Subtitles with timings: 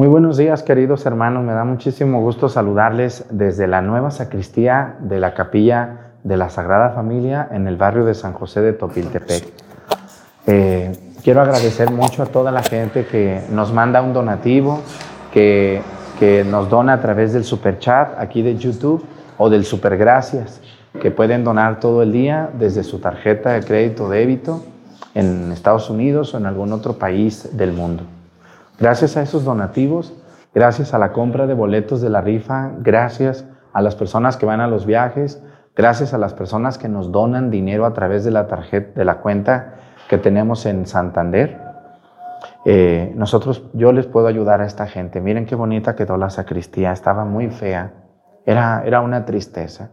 [0.00, 1.44] Muy buenos días, queridos hermanos.
[1.44, 6.92] Me da muchísimo gusto saludarles desde la nueva sacristía de la capilla de la Sagrada
[6.92, 9.44] Familia en el barrio de San José de Topiltepec.
[10.46, 10.92] Eh,
[11.22, 14.80] quiero agradecer mucho a toda la gente que nos manda un donativo,
[15.34, 15.82] que,
[16.18, 19.04] que nos dona a través del super chat aquí de YouTube
[19.36, 20.62] o del super gracias,
[20.98, 24.64] que pueden donar todo el día desde su tarjeta de crédito débito
[25.14, 28.04] en Estados Unidos o en algún otro país del mundo.
[28.80, 30.14] Gracias a esos donativos,
[30.54, 34.62] gracias a la compra de boletos de la rifa, gracias a las personas que van
[34.62, 35.44] a los viajes,
[35.76, 39.18] gracias a las personas que nos donan dinero a través de la tarjeta, de la
[39.18, 39.74] cuenta
[40.08, 41.60] que tenemos en Santander.
[42.64, 45.20] Eh, nosotros, yo les puedo ayudar a esta gente.
[45.20, 47.92] Miren qué bonita quedó la sacristía, estaba muy fea,
[48.46, 49.90] era, era una tristeza.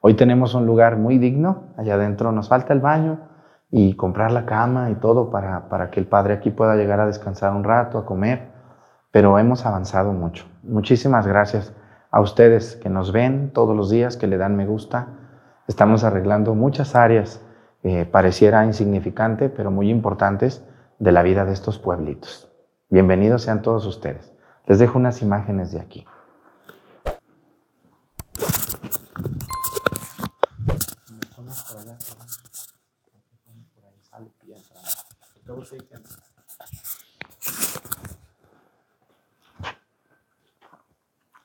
[0.00, 3.18] Hoy tenemos un lugar muy digno, allá adentro nos falta el baño,
[3.70, 7.06] y comprar la cama y todo para, para que el padre aquí pueda llegar a
[7.06, 8.48] descansar un rato, a comer,
[9.10, 10.46] pero hemos avanzado mucho.
[10.62, 11.74] Muchísimas gracias
[12.10, 15.08] a ustedes que nos ven todos los días, que le dan me gusta.
[15.66, 17.44] Estamos arreglando muchas áreas,
[17.82, 20.64] eh, pareciera insignificante, pero muy importantes
[20.98, 22.50] de la vida de estos pueblitos.
[22.88, 24.32] Bienvenidos sean todos ustedes.
[24.66, 26.06] Les dejo unas imágenes de aquí.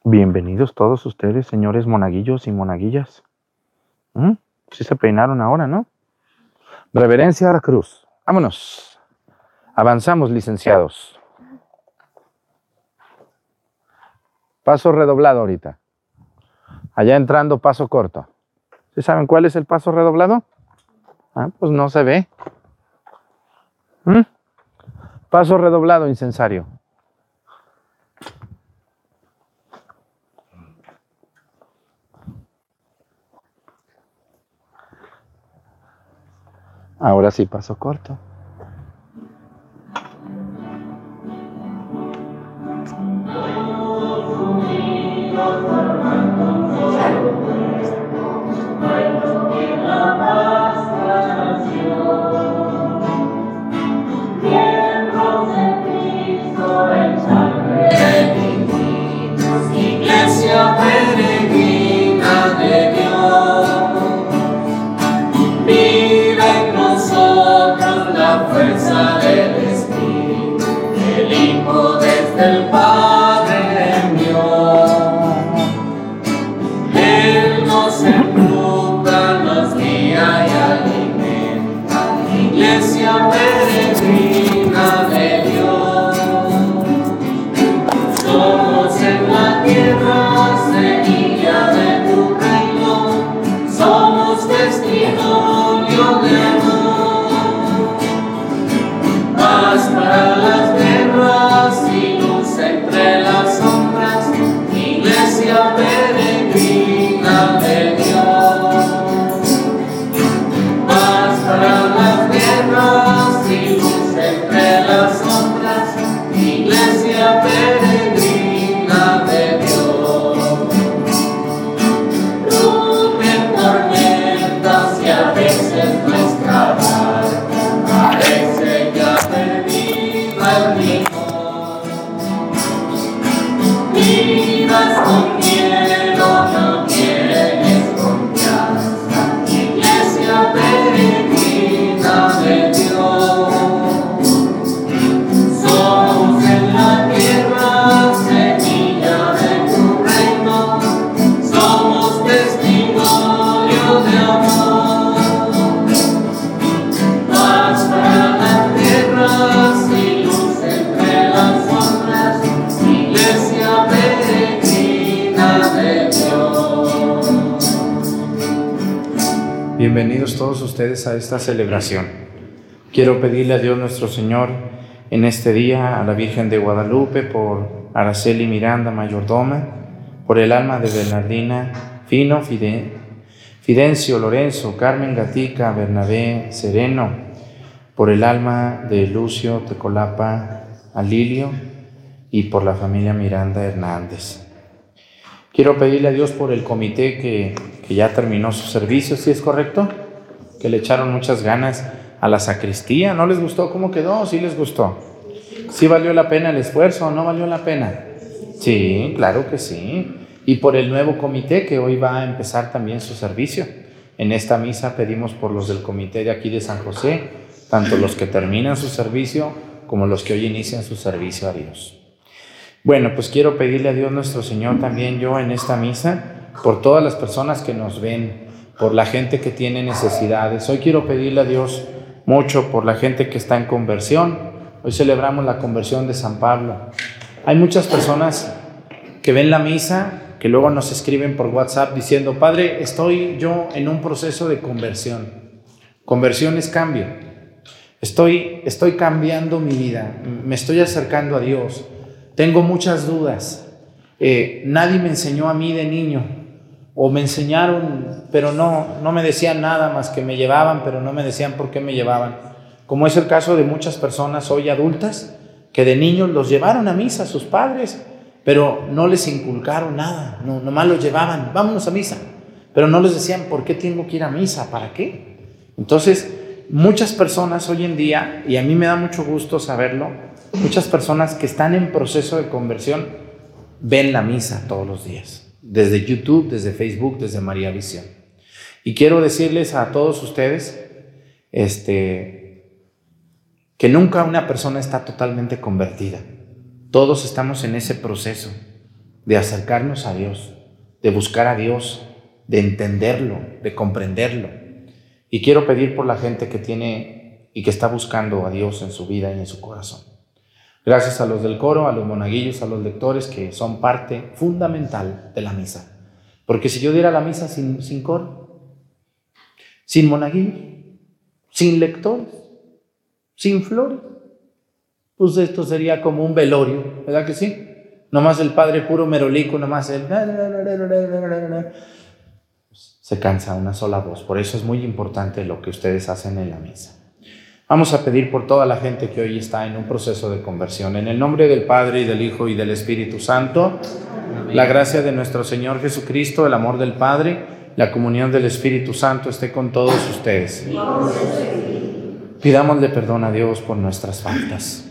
[0.06, 3.24] Bienvenidos todos ustedes, señores monaguillos y monaguillas.
[4.14, 4.34] ¿Mm?
[4.70, 5.86] Sí se peinaron ahora, ¿no?
[6.92, 8.06] Reverencia a la cruz.
[8.28, 9.00] Vámonos.
[9.74, 11.18] Avanzamos, licenciados.
[14.66, 15.80] Paso redoblado ahorita.
[16.96, 18.28] Allá entrando, paso corto.
[18.96, 20.44] ¿Sí saben cuál es el paso redoblado?
[21.34, 22.28] Ah, pues no se ve.
[24.04, 24.24] ¿Mm?
[25.30, 26.66] Paso redoblado, incensario.
[36.98, 38.20] Ahora sí, paso corto.
[171.08, 172.06] A esta celebración.
[172.94, 174.50] Quiero pedirle a Dios nuestro Señor
[175.10, 179.68] en este día, a la Virgen de Guadalupe, por Araceli Miranda, mayordoma,
[180.26, 182.42] por el alma de Bernardina Fino,
[183.62, 187.10] Fidencio Lorenzo, Carmen Gatica, Bernabé Sereno,
[187.96, 190.64] por el alma de Lucio Tecolapa
[190.94, 191.52] Alilio
[192.32, 194.46] y por la familia Miranda Hernández.
[195.52, 197.56] Quiero pedirle a Dios por el comité que,
[197.88, 200.03] que ya terminó su servicio, si es correcto?
[200.64, 201.86] Que le echaron muchas ganas
[202.22, 203.14] a la sacristía.
[203.14, 204.26] ¿No les gustó cómo quedó?
[204.26, 204.98] Sí les gustó.
[205.70, 208.06] ¿Sí valió la pena el esfuerzo no valió la pena?
[208.62, 210.16] Sí, claro que sí.
[210.46, 213.66] Y por el nuevo comité que hoy va a empezar también su servicio.
[214.18, 217.24] En esta misa pedimos por los del comité de aquí de San José,
[217.70, 219.52] tanto los que terminan su servicio
[219.86, 222.00] como los que hoy inician su servicio a Dios.
[222.86, 227.04] Bueno, pues quiero pedirle a Dios nuestro Señor también yo en esta misa, por todas
[227.04, 230.70] las personas que nos ven, por la gente que tiene necesidades.
[230.70, 231.86] Hoy quiero pedirle a Dios
[232.26, 234.38] mucho por la gente que está en conversión.
[234.84, 236.92] Hoy celebramos la conversión de San Pablo.
[237.46, 238.54] Hay muchas personas
[239.22, 243.88] que ven la misa, que luego nos escriben por WhatsApp diciendo, Padre, estoy yo en
[243.88, 245.44] un proceso de conversión.
[246.06, 247.06] Conversión es cambio.
[248.02, 251.86] Estoy, estoy cambiando mi vida, me estoy acercando a Dios.
[252.36, 253.74] Tengo muchas dudas.
[254.20, 256.43] Eh, nadie me enseñó a mí de niño,
[256.96, 261.14] o me enseñaron, pero no, no me decían nada más que me llevaban, pero no
[261.14, 262.36] me decían por qué me llevaban.
[262.86, 265.36] Como es el caso de muchas personas hoy adultas,
[265.72, 268.06] que de niños los llevaron a misa sus padres,
[268.44, 272.18] pero no les inculcaron nada, no, nomás los llevaban, vámonos a misa,
[272.74, 274.70] pero no les decían, ¿por qué tengo que ir a misa?
[274.70, 275.72] ¿Para qué?
[275.78, 280.10] Entonces, muchas personas hoy en día, y a mí me da mucho gusto saberlo,
[280.54, 283.08] muchas personas que están en proceso de conversión
[283.80, 288.04] ven la misa todos los días, desde YouTube, desde Facebook, desde María Visión.
[288.84, 290.86] Y quiero decirles a todos ustedes,
[291.54, 292.70] este,
[293.78, 296.20] que nunca una persona está totalmente convertida.
[296.92, 298.52] Todos estamos en ese proceso
[299.26, 300.54] de acercarnos a Dios,
[301.02, 302.06] de buscar a Dios,
[302.48, 304.50] de entenderlo, de comprenderlo.
[305.30, 308.92] Y quiero pedir por la gente que tiene y que está buscando a Dios en
[308.92, 310.13] su vida y en su corazón.
[310.86, 315.32] Gracias a los del coro, a los monaguillos, a los lectores que son parte fundamental
[315.34, 315.98] de la misa.
[316.46, 318.76] Porque si yo diera la misa sin, coro,
[319.86, 320.60] sin monaguillos,
[321.50, 322.28] sin lectores,
[323.36, 324.00] sin flores,
[325.16, 327.70] pues esto sería como un velorio, ¿verdad que sí?
[328.12, 330.06] Nomás el padre puro merolico, nomás el...
[332.74, 334.24] Se cansa una sola voz.
[334.24, 337.03] Por eso es muy importante lo que ustedes hacen en la misa.
[337.74, 340.96] Vamos a pedir por toda la gente que hoy está en un proceso de conversión.
[340.96, 343.80] En el nombre del Padre y del Hijo y del Espíritu Santo,
[344.52, 349.32] la gracia de nuestro Señor Jesucristo, el amor del Padre, la comunión del Espíritu Santo
[349.32, 350.68] esté con todos ustedes.
[352.44, 354.88] Pidámosle perdón a Dios por nuestras faltas.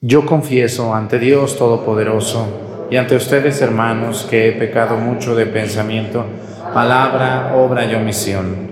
[0.00, 6.24] Yo confieso ante Dios Todopoderoso y ante ustedes, hermanos, que he pecado mucho de pensamiento,
[6.72, 8.71] palabra, obra y omisión.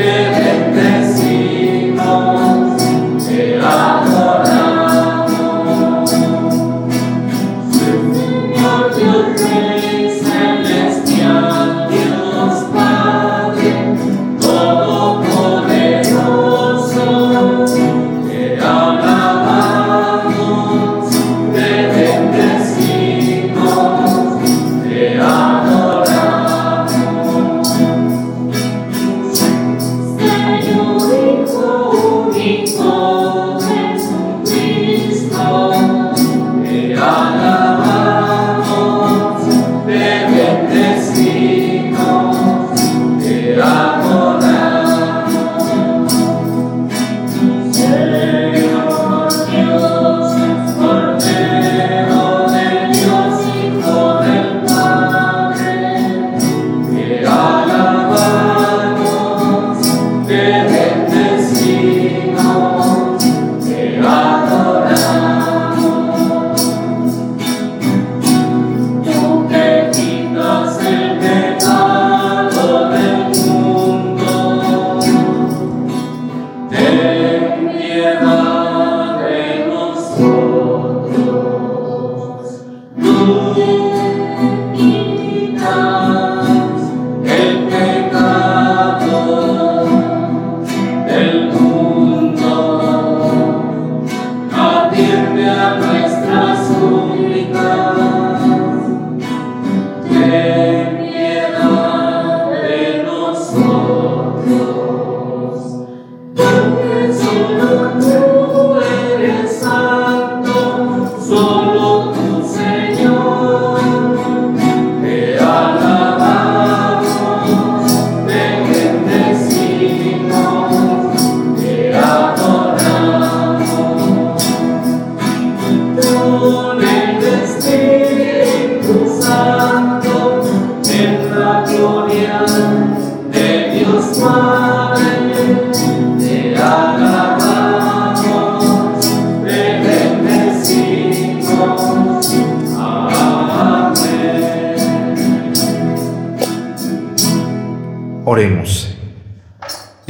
[0.00, 0.39] live.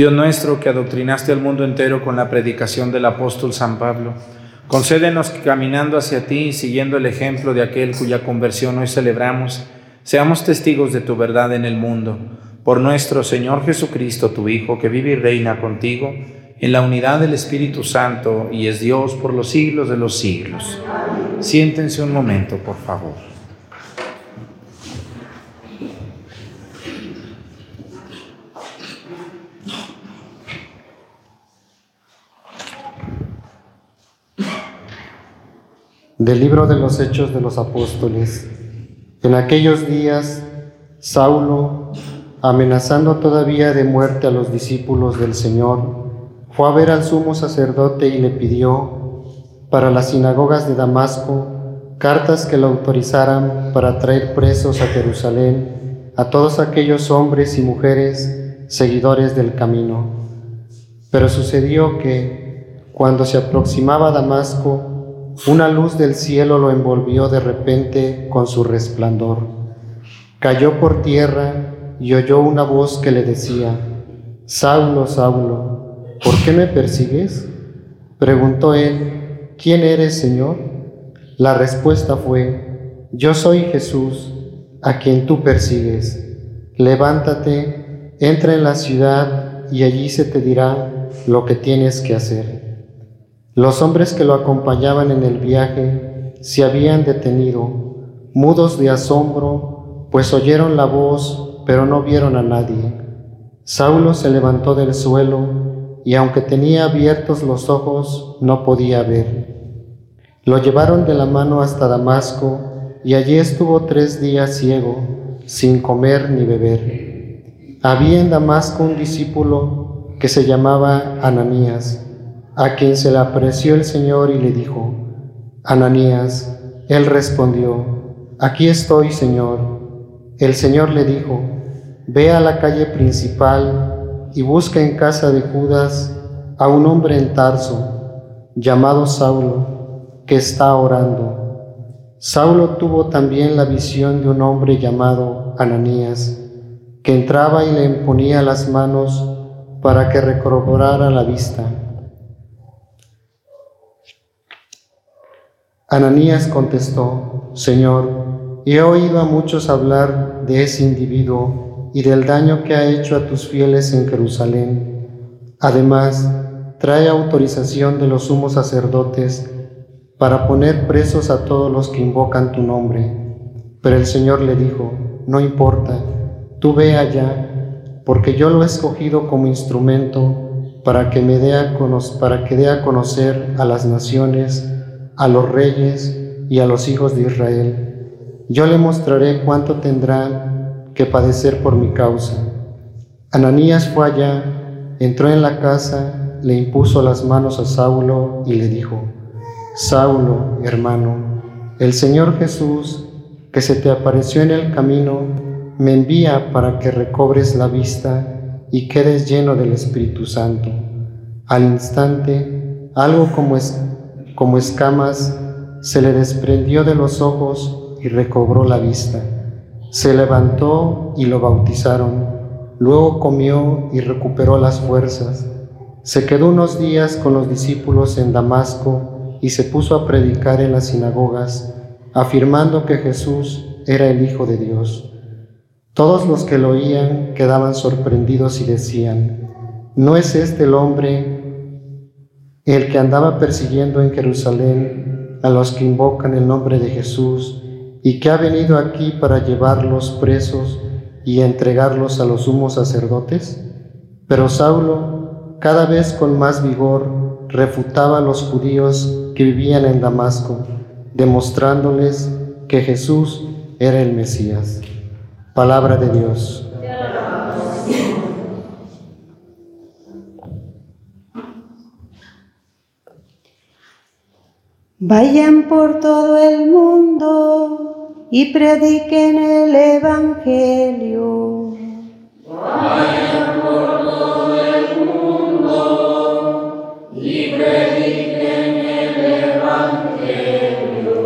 [0.01, 4.15] Dios nuestro, que adoctrinaste al mundo entero con la predicación del apóstol San Pablo,
[4.67, 9.67] concédenos que caminando hacia ti y siguiendo el ejemplo de aquel cuya conversión hoy celebramos,
[10.03, 12.19] seamos testigos de tu verdad en el mundo.
[12.65, 16.15] Por nuestro Señor Jesucristo, tu Hijo, que vive y reina contigo,
[16.59, 20.81] en la unidad del Espíritu Santo y es Dios por los siglos de los siglos.
[21.41, 23.30] Siéntense un momento, por favor.
[36.21, 38.47] Del libro de los Hechos de los Apóstoles.
[39.23, 40.43] En aquellos días,
[40.99, 41.93] Saulo,
[42.43, 45.81] amenazando todavía de muerte a los discípulos del Señor,
[46.51, 49.25] fue a ver al sumo sacerdote y le pidió
[49.71, 56.29] para las sinagogas de Damasco cartas que lo autorizaran para traer presos a Jerusalén a
[56.29, 60.05] todos aquellos hombres y mujeres seguidores del camino.
[61.11, 64.90] Pero sucedió que, cuando se aproximaba a Damasco,
[65.47, 69.39] una luz del cielo lo envolvió de repente con su resplandor.
[70.39, 73.75] Cayó por tierra y oyó una voz que le decía,
[74.45, 77.49] Saulo, Saulo, ¿por qué me persigues?
[78.19, 80.57] Preguntó él, ¿quién eres, Señor?
[81.39, 84.35] La respuesta fue, yo soy Jesús,
[84.83, 86.37] a quien tú persigues.
[86.77, 92.70] Levántate, entra en la ciudad y allí se te dirá lo que tienes que hacer.
[93.57, 97.69] Los hombres que lo acompañaban en el viaje se habían detenido,
[98.33, 102.95] mudos de asombro, pues oyeron la voz, pero no vieron a nadie.
[103.65, 109.83] Saulo se levantó del suelo y aunque tenía abiertos los ojos, no podía ver.
[110.45, 112.61] Lo llevaron de la mano hasta Damasco
[113.03, 117.79] y allí estuvo tres días ciego, sin comer ni beber.
[117.83, 122.07] Había en Damasco un discípulo que se llamaba Ananías
[122.57, 124.95] a quien se le apreció el Señor y le dijo,
[125.65, 129.61] Ananías, él respondió, aquí estoy, Señor.
[130.39, 131.41] El Señor le dijo,
[132.07, 136.17] ve a la calle principal y busca en casa de Judas
[136.59, 141.37] a un hombre en Tarso, llamado Saulo, que está orando.
[142.19, 146.39] Saulo tuvo también la visión de un hombre llamado Ananías,
[147.03, 149.39] que entraba y le imponía las manos
[149.81, 151.65] para que recorroborara la vista.
[155.93, 162.77] Ananías contestó, Señor, he oído a muchos hablar de ese individuo y del daño que
[162.77, 165.57] ha hecho a tus fieles en Jerusalén.
[165.59, 166.31] Además,
[166.79, 169.51] trae autorización de los sumos sacerdotes
[170.17, 173.77] para poner presos a todos los que invocan tu nombre.
[173.83, 174.93] Pero el Señor le dijo,
[175.27, 175.99] no importa,
[176.61, 181.77] tú ve allá, porque yo lo he escogido como instrumento para que me dé a,
[182.21, 184.73] para que dé a conocer a las naciones,
[185.21, 188.47] a los reyes y a los hijos de Israel.
[188.49, 192.43] Yo le mostraré cuánto tendrá que padecer por mi causa.
[193.31, 198.69] Ananías fue allá, entró en la casa, le impuso las manos a Saulo y le
[198.69, 198.99] dijo,
[199.75, 201.43] Saulo, hermano,
[201.79, 203.07] el Señor Jesús,
[203.53, 205.21] que se te apareció en el camino,
[205.77, 210.71] me envía para que recobres la vista y quedes lleno del Espíritu Santo.
[211.47, 213.79] Al instante, algo como, es,
[214.41, 215.39] como escamas
[215.83, 219.23] se le desprendió de los ojos y recobró la vista.
[219.91, 222.25] Se levantó y lo bautizaron.
[222.79, 225.47] Luego comió y recuperó las fuerzas.
[226.05, 230.73] Se quedó unos días con los discípulos en Damasco y se puso a predicar en
[230.73, 231.75] las sinagogas,
[232.15, 235.13] afirmando que Jesús era el Hijo de Dios.
[235.93, 239.51] Todos los que lo oían quedaban sorprendidos y decían,
[239.97, 241.40] ¿no es este el hombre
[242.65, 247.63] el que andaba persiguiendo en Jerusalén a los que invocan el nombre de Jesús
[248.03, 250.79] y que ha venido aquí para llevarlos presos
[251.25, 253.65] y entregarlos a los sumos sacerdotes?
[254.29, 260.67] Pero Saulo, cada vez con más vigor, refutaba a los judíos que vivían en Damasco,
[261.15, 262.31] demostrándoles
[262.69, 263.45] que Jesús
[263.79, 264.81] era el Mesías.
[265.55, 266.70] Palabra de Dios.
[275.03, 281.75] Vayan por todo el mundo y prediquen el Evangelio.
[282.47, 291.17] Vayan por todo el mundo y prediquen el Evangelio.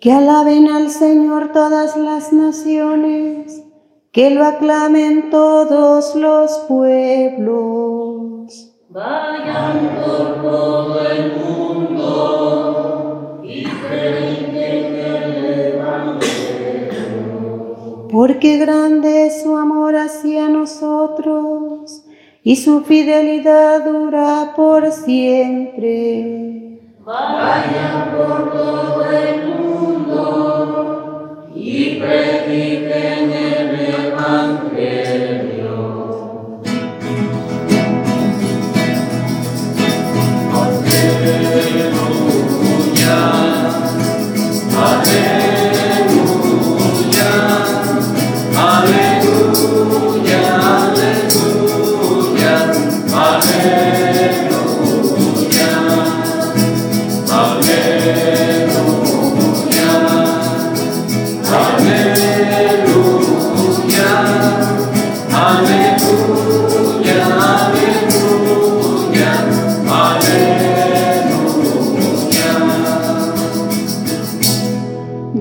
[0.00, 3.64] Que alaben al Señor todas las naciones,
[4.12, 8.38] que lo aclamen todos los pueblos.
[8.90, 11.87] Vayan por todo el mundo
[18.10, 22.04] Porque grande es su amor hacia nosotros
[22.42, 26.80] y su fidelidad dura por siempre.
[27.04, 35.47] Vayan por todo el mundo y prediquen el Evangelio.
[41.58, 43.18] Aleluya,
[44.70, 45.37] aleluya,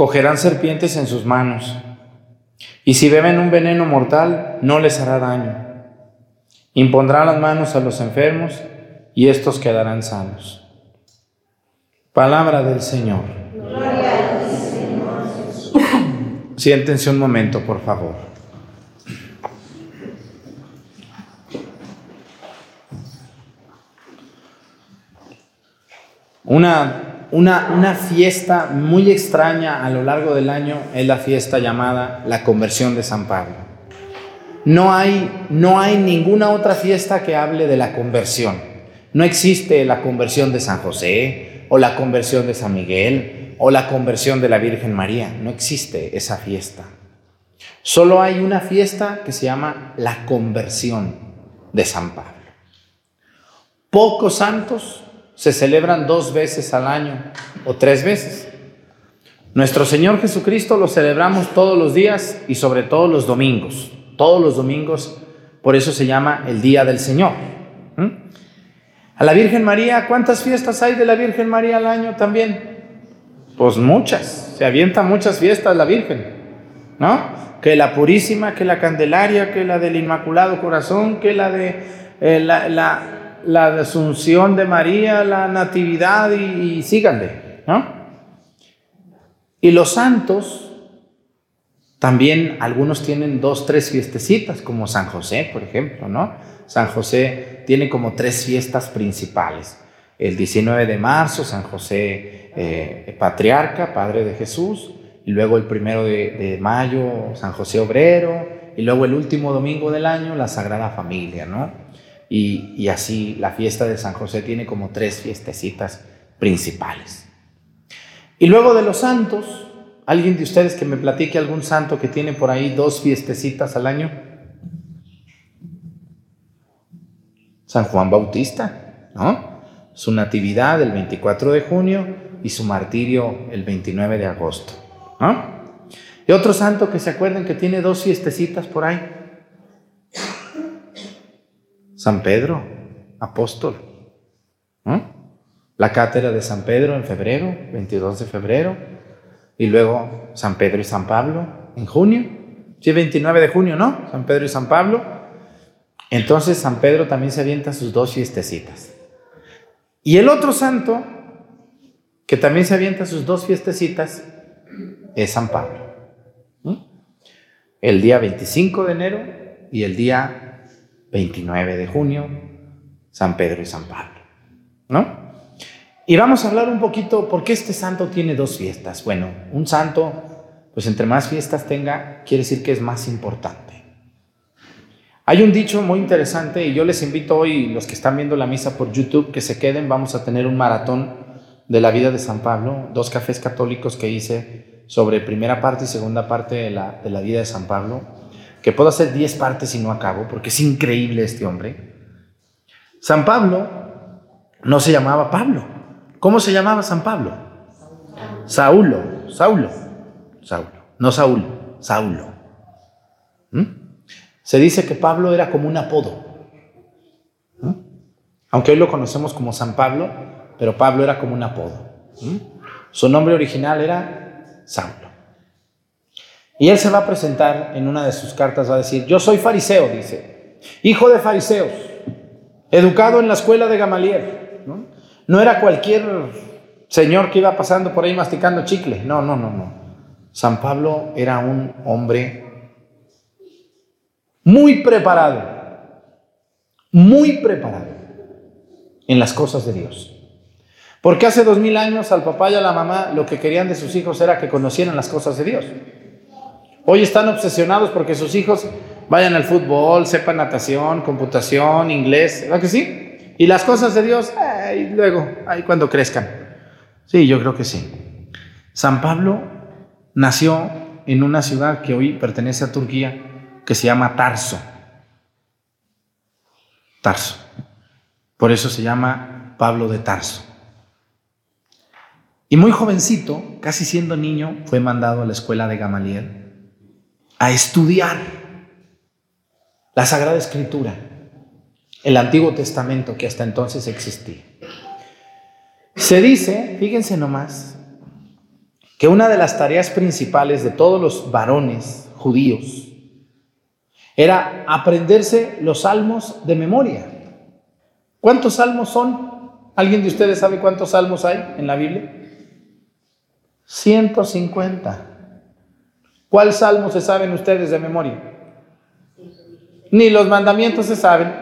[0.00, 1.76] cogerán serpientes en sus manos,
[2.86, 5.54] y si beben un veneno mortal, no les hará daño.
[6.72, 8.62] Impondrán las manos a los enfermos,
[9.14, 10.66] y estos quedarán sanos.
[12.14, 13.24] Palabra del Señor.
[16.56, 18.14] Siéntense un momento, por favor.
[26.44, 32.24] Una, una, una, fiesta muy extraña a lo largo del año es la fiesta llamada
[32.26, 33.54] la conversión de San Pablo.
[34.64, 38.56] No hay, no hay ninguna otra fiesta que hable de la conversión.
[39.12, 43.88] No existe la conversión de San José o la conversión de San Miguel o la
[43.88, 45.32] conversión de la Virgen María.
[45.40, 46.84] No existe esa fiesta.
[47.82, 51.16] Solo hay una fiesta que se llama la conversión
[51.72, 52.32] de San Pablo.
[53.88, 55.04] Pocos santos
[55.40, 57.14] se celebran dos veces al año
[57.64, 58.46] o tres veces.
[59.54, 63.90] Nuestro Señor Jesucristo lo celebramos todos los días y sobre todo los domingos.
[64.18, 65.18] Todos los domingos,
[65.62, 67.32] por eso se llama el Día del Señor.
[67.96, 68.08] ¿Mm?
[69.16, 72.82] A la Virgen María, ¿cuántas fiestas hay de la Virgen María al año también?
[73.56, 76.22] Pues muchas, se avientan muchas fiestas la Virgen,
[76.98, 77.18] ¿no?
[77.62, 81.82] Que la Purísima, que la Candelaria, que la del Inmaculado Corazón, que la de
[82.20, 88.00] eh, la, la la Asunción de María, la Natividad y, y síganle, ¿no?
[89.60, 90.70] Y los santos,
[91.98, 96.32] también algunos tienen dos, tres fiestecitas, como San José, por ejemplo, ¿no?
[96.66, 99.78] San José tiene como tres fiestas principales.
[100.18, 104.92] El 19 de marzo, San José eh, Patriarca, Padre de Jesús,
[105.26, 109.90] y luego el primero de, de mayo, San José Obrero, y luego el último domingo
[109.90, 111.70] del año, la Sagrada Familia, ¿no?
[112.32, 116.04] Y, así la fiesta de San José tiene como tres fiestecitas
[116.38, 117.26] principales.
[118.38, 119.44] Y luego de los santos,
[120.06, 123.88] ¿alguien de ustedes que me platique algún santo que tiene por ahí dos fiestecitas al
[123.88, 124.12] año?
[127.66, 129.62] San Juan Bautista, ¿no?
[129.92, 132.06] Su natividad el 24 de junio
[132.44, 134.72] y su martirio el 29 de agosto,
[135.18, 135.60] ¿no?
[136.28, 139.00] Y otro santo que se acuerden que tiene dos fiestecitas por ahí.
[142.00, 142.62] San Pedro,
[143.20, 143.76] apóstol.
[145.76, 148.74] La cátedra de San Pedro en febrero, 22 de febrero.
[149.58, 152.26] Y luego San Pedro y San Pablo en junio.
[152.80, 154.08] Sí, 29 de junio, ¿no?
[154.10, 155.04] San Pedro y San Pablo.
[156.10, 158.94] Entonces San Pedro también se avienta sus dos fiestecitas.
[160.02, 161.04] Y el otro santo,
[162.26, 164.24] que también se avienta sus dos fiestecitas,
[165.14, 165.90] es San Pablo.
[167.82, 169.18] El día 25 de enero
[169.70, 170.49] y el día
[171.10, 172.28] 29 de junio,
[173.10, 174.20] San Pedro y San Pablo,
[174.88, 175.30] ¿no?
[176.06, 179.04] Y vamos a hablar un poquito, ¿por qué este santo tiene dos fiestas?
[179.04, 180.12] Bueno, un santo,
[180.74, 183.70] pues entre más fiestas tenga, quiere decir que es más importante.
[185.26, 188.46] Hay un dicho muy interesante y yo les invito hoy, los que están viendo la
[188.46, 191.14] misa por YouTube, que se queden, vamos a tener un maratón
[191.68, 195.86] de la vida de San Pablo, dos cafés católicos que hice sobre primera parte y
[195.86, 198.19] segunda parte de la, de la vida de San Pablo
[198.62, 201.94] que puedo hacer 10 partes y no acabo, porque es increíble este hombre.
[203.00, 203.68] San Pablo
[204.62, 205.64] no se llamaba Pablo.
[206.18, 207.32] ¿Cómo se llamaba San Pablo?
[208.44, 209.70] Saulo, Saulo,
[210.42, 211.44] Saulo, no Saúl,
[211.78, 212.34] Saulo.
[213.52, 213.64] ¿Mm?
[214.42, 216.24] Se dice que Pablo era como un apodo.
[217.62, 217.72] ¿Mm?
[218.50, 220.10] Aunque hoy lo conocemos como San Pablo,
[220.58, 221.88] pero Pablo era como un apodo.
[222.20, 222.36] ¿Mm?
[222.90, 225.09] Su nombre original era Saulo.
[226.60, 229.18] Y él se va a presentar en una de sus cartas, va a decir, yo
[229.18, 231.72] soy fariseo, dice, hijo de fariseos,
[232.70, 234.66] educado en la escuela de Gamaliel.
[235.26, 235.40] ¿no?
[235.40, 236.04] era cualquier
[236.86, 239.72] señor que iba pasando por ahí masticando chicle, no, no, no, no.
[240.32, 242.44] San Pablo era un hombre
[244.44, 245.42] muy preparado,
[246.92, 247.94] muy preparado
[249.08, 250.14] en las cosas de Dios.
[251.00, 253.76] Porque hace dos mil años al papá y a la mamá lo que querían de
[253.76, 255.64] sus hijos era que conocieran las cosas de Dios.
[256.86, 258.66] Hoy están obsesionados porque sus hijos
[259.08, 263.34] vayan al fútbol, sepan natación, computación, inglés, ¿verdad que sí?
[263.36, 266.28] Y las cosas de Dios, ay, luego, ahí cuando crezcan.
[267.06, 268.28] Sí, yo creo que sí.
[268.72, 269.42] San Pablo
[270.14, 270.70] nació
[271.06, 274.60] en una ciudad que hoy pertenece a Turquía, que se llama Tarso.
[277.02, 277.36] Tarso.
[278.36, 280.46] Por eso se llama Pablo de Tarso.
[282.48, 286.39] Y muy jovencito, casi siendo niño, fue mandado a la escuela de Gamaliel
[287.40, 288.18] a estudiar
[289.94, 290.94] la Sagrada Escritura,
[292.04, 294.42] el Antiguo Testamento que hasta entonces existía.
[295.96, 297.78] Se dice, fíjense nomás,
[298.98, 302.88] que una de las tareas principales de todos los varones judíos
[304.16, 307.06] era aprenderse los salmos de memoria.
[308.20, 309.72] ¿Cuántos salmos son?
[309.76, 312.22] ¿Alguien de ustedes sabe cuántos salmos hay en la Biblia?
[313.64, 315.09] 150.
[316.30, 318.18] ¿Cuál salmo se saben ustedes de memoria?
[319.90, 321.34] Ni los mandamientos se saben,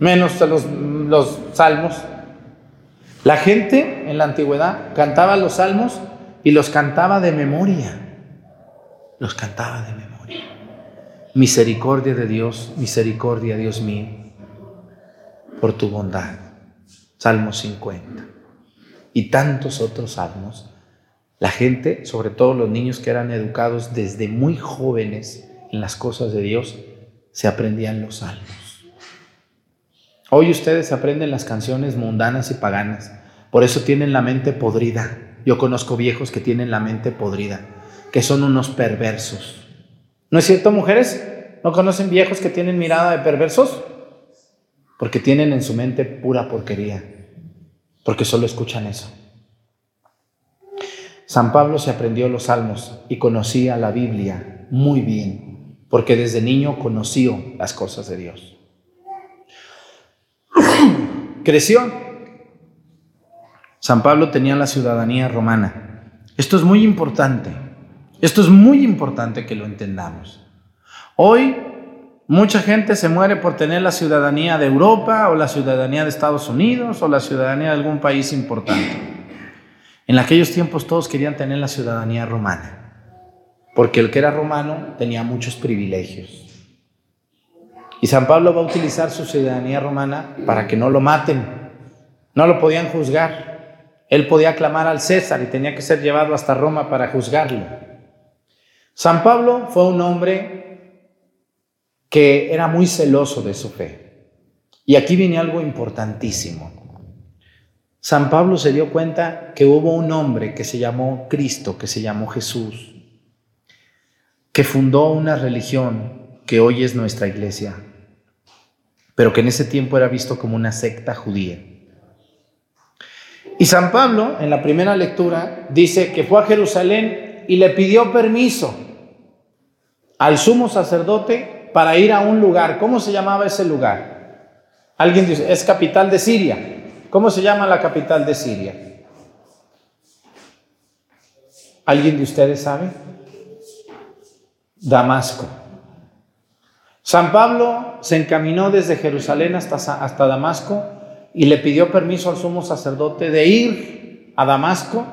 [0.00, 2.02] menos los, los salmos.
[3.22, 6.00] La gente en la antigüedad cantaba los salmos
[6.42, 8.00] y los cantaba de memoria.
[9.20, 10.42] Los cantaba de memoria.
[11.34, 14.08] Misericordia de Dios, misericordia Dios mío,
[15.60, 16.34] por tu bondad.
[17.18, 18.24] Salmo 50.
[19.12, 20.71] Y tantos otros salmos.
[21.42, 26.32] La gente, sobre todo los niños que eran educados desde muy jóvenes en las cosas
[26.32, 26.78] de Dios,
[27.32, 28.86] se aprendían los salmos.
[30.30, 33.10] Hoy ustedes aprenden las canciones mundanas y paganas,
[33.50, 35.18] por eso tienen la mente podrida.
[35.44, 37.62] Yo conozco viejos que tienen la mente podrida,
[38.12, 39.66] que son unos perversos.
[40.30, 41.26] ¿No es cierto, mujeres?
[41.64, 43.82] ¿No conocen viejos que tienen mirada de perversos?
[44.96, 47.02] Porque tienen en su mente pura porquería,
[48.04, 49.12] porque solo escuchan eso.
[51.32, 56.78] San Pablo se aprendió los salmos y conocía la Biblia muy bien, porque desde niño
[56.78, 58.58] conoció las cosas de Dios.
[61.42, 61.90] Creció.
[63.78, 66.20] San Pablo tenía la ciudadanía romana.
[66.36, 67.50] Esto es muy importante.
[68.20, 70.46] Esto es muy importante que lo entendamos.
[71.16, 71.56] Hoy
[72.28, 76.50] mucha gente se muere por tener la ciudadanía de Europa o la ciudadanía de Estados
[76.50, 79.11] Unidos o la ciudadanía de algún país importante.
[80.06, 83.24] En aquellos tiempos todos querían tener la ciudadanía romana,
[83.74, 86.48] porque el que era romano tenía muchos privilegios.
[88.00, 91.70] Y San Pablo va a utilizar su ciudadanía romana para que no lo maten,
[92.34, 94.02] no lo podían juzgar.
[94.08, 97.64] Él podía clamar al César y tenía que ser llevado hasta Roma para juzgarlo.
[98.92, 100.62] San Pablo fue un hombre
[102.08, 104.02] que era muy celoso de su fe.
[104.84, 106.81] Y aquí viene algo importantísimo.
[108.04, 112.00] San Pablo se dio cuenta que hubo un hombre que se llamó Cristo, que se
[112.00, 112.96] llamó Jesús,
[114.50, 117.76] que fundó una religión que hoy es nuestra iglesia,
[119.14, 121.60] pero que en ese tiempo era visto como una secta judía.
[123.60, 128.12] Y San Pablo, en la primera lectura, dice que fue a Jerusalén y le pidió
[128.12, 128.74] permiso
[130.18, 132.80] al sumo sacerdote para ir a un lugar.
[132.80, 134.58] ¿Cómo se llamaba ese lugar?
[134.98, 136.81] Alguien dice, es capital de Siria.
[137.12, 138.74] ¿Cómo se llama la capital de Siria?
[141.84, 142.90] ¿Alguien de ustedes sabe?
[144.76, 145.44] Damasco.
[147.02, 150.84] San Pablo se encaminó desde Jerusalén hasta, hasta Damasco
[151.34, 155.04] y le pidió permiso al sumo sacerdote de ir a Damasco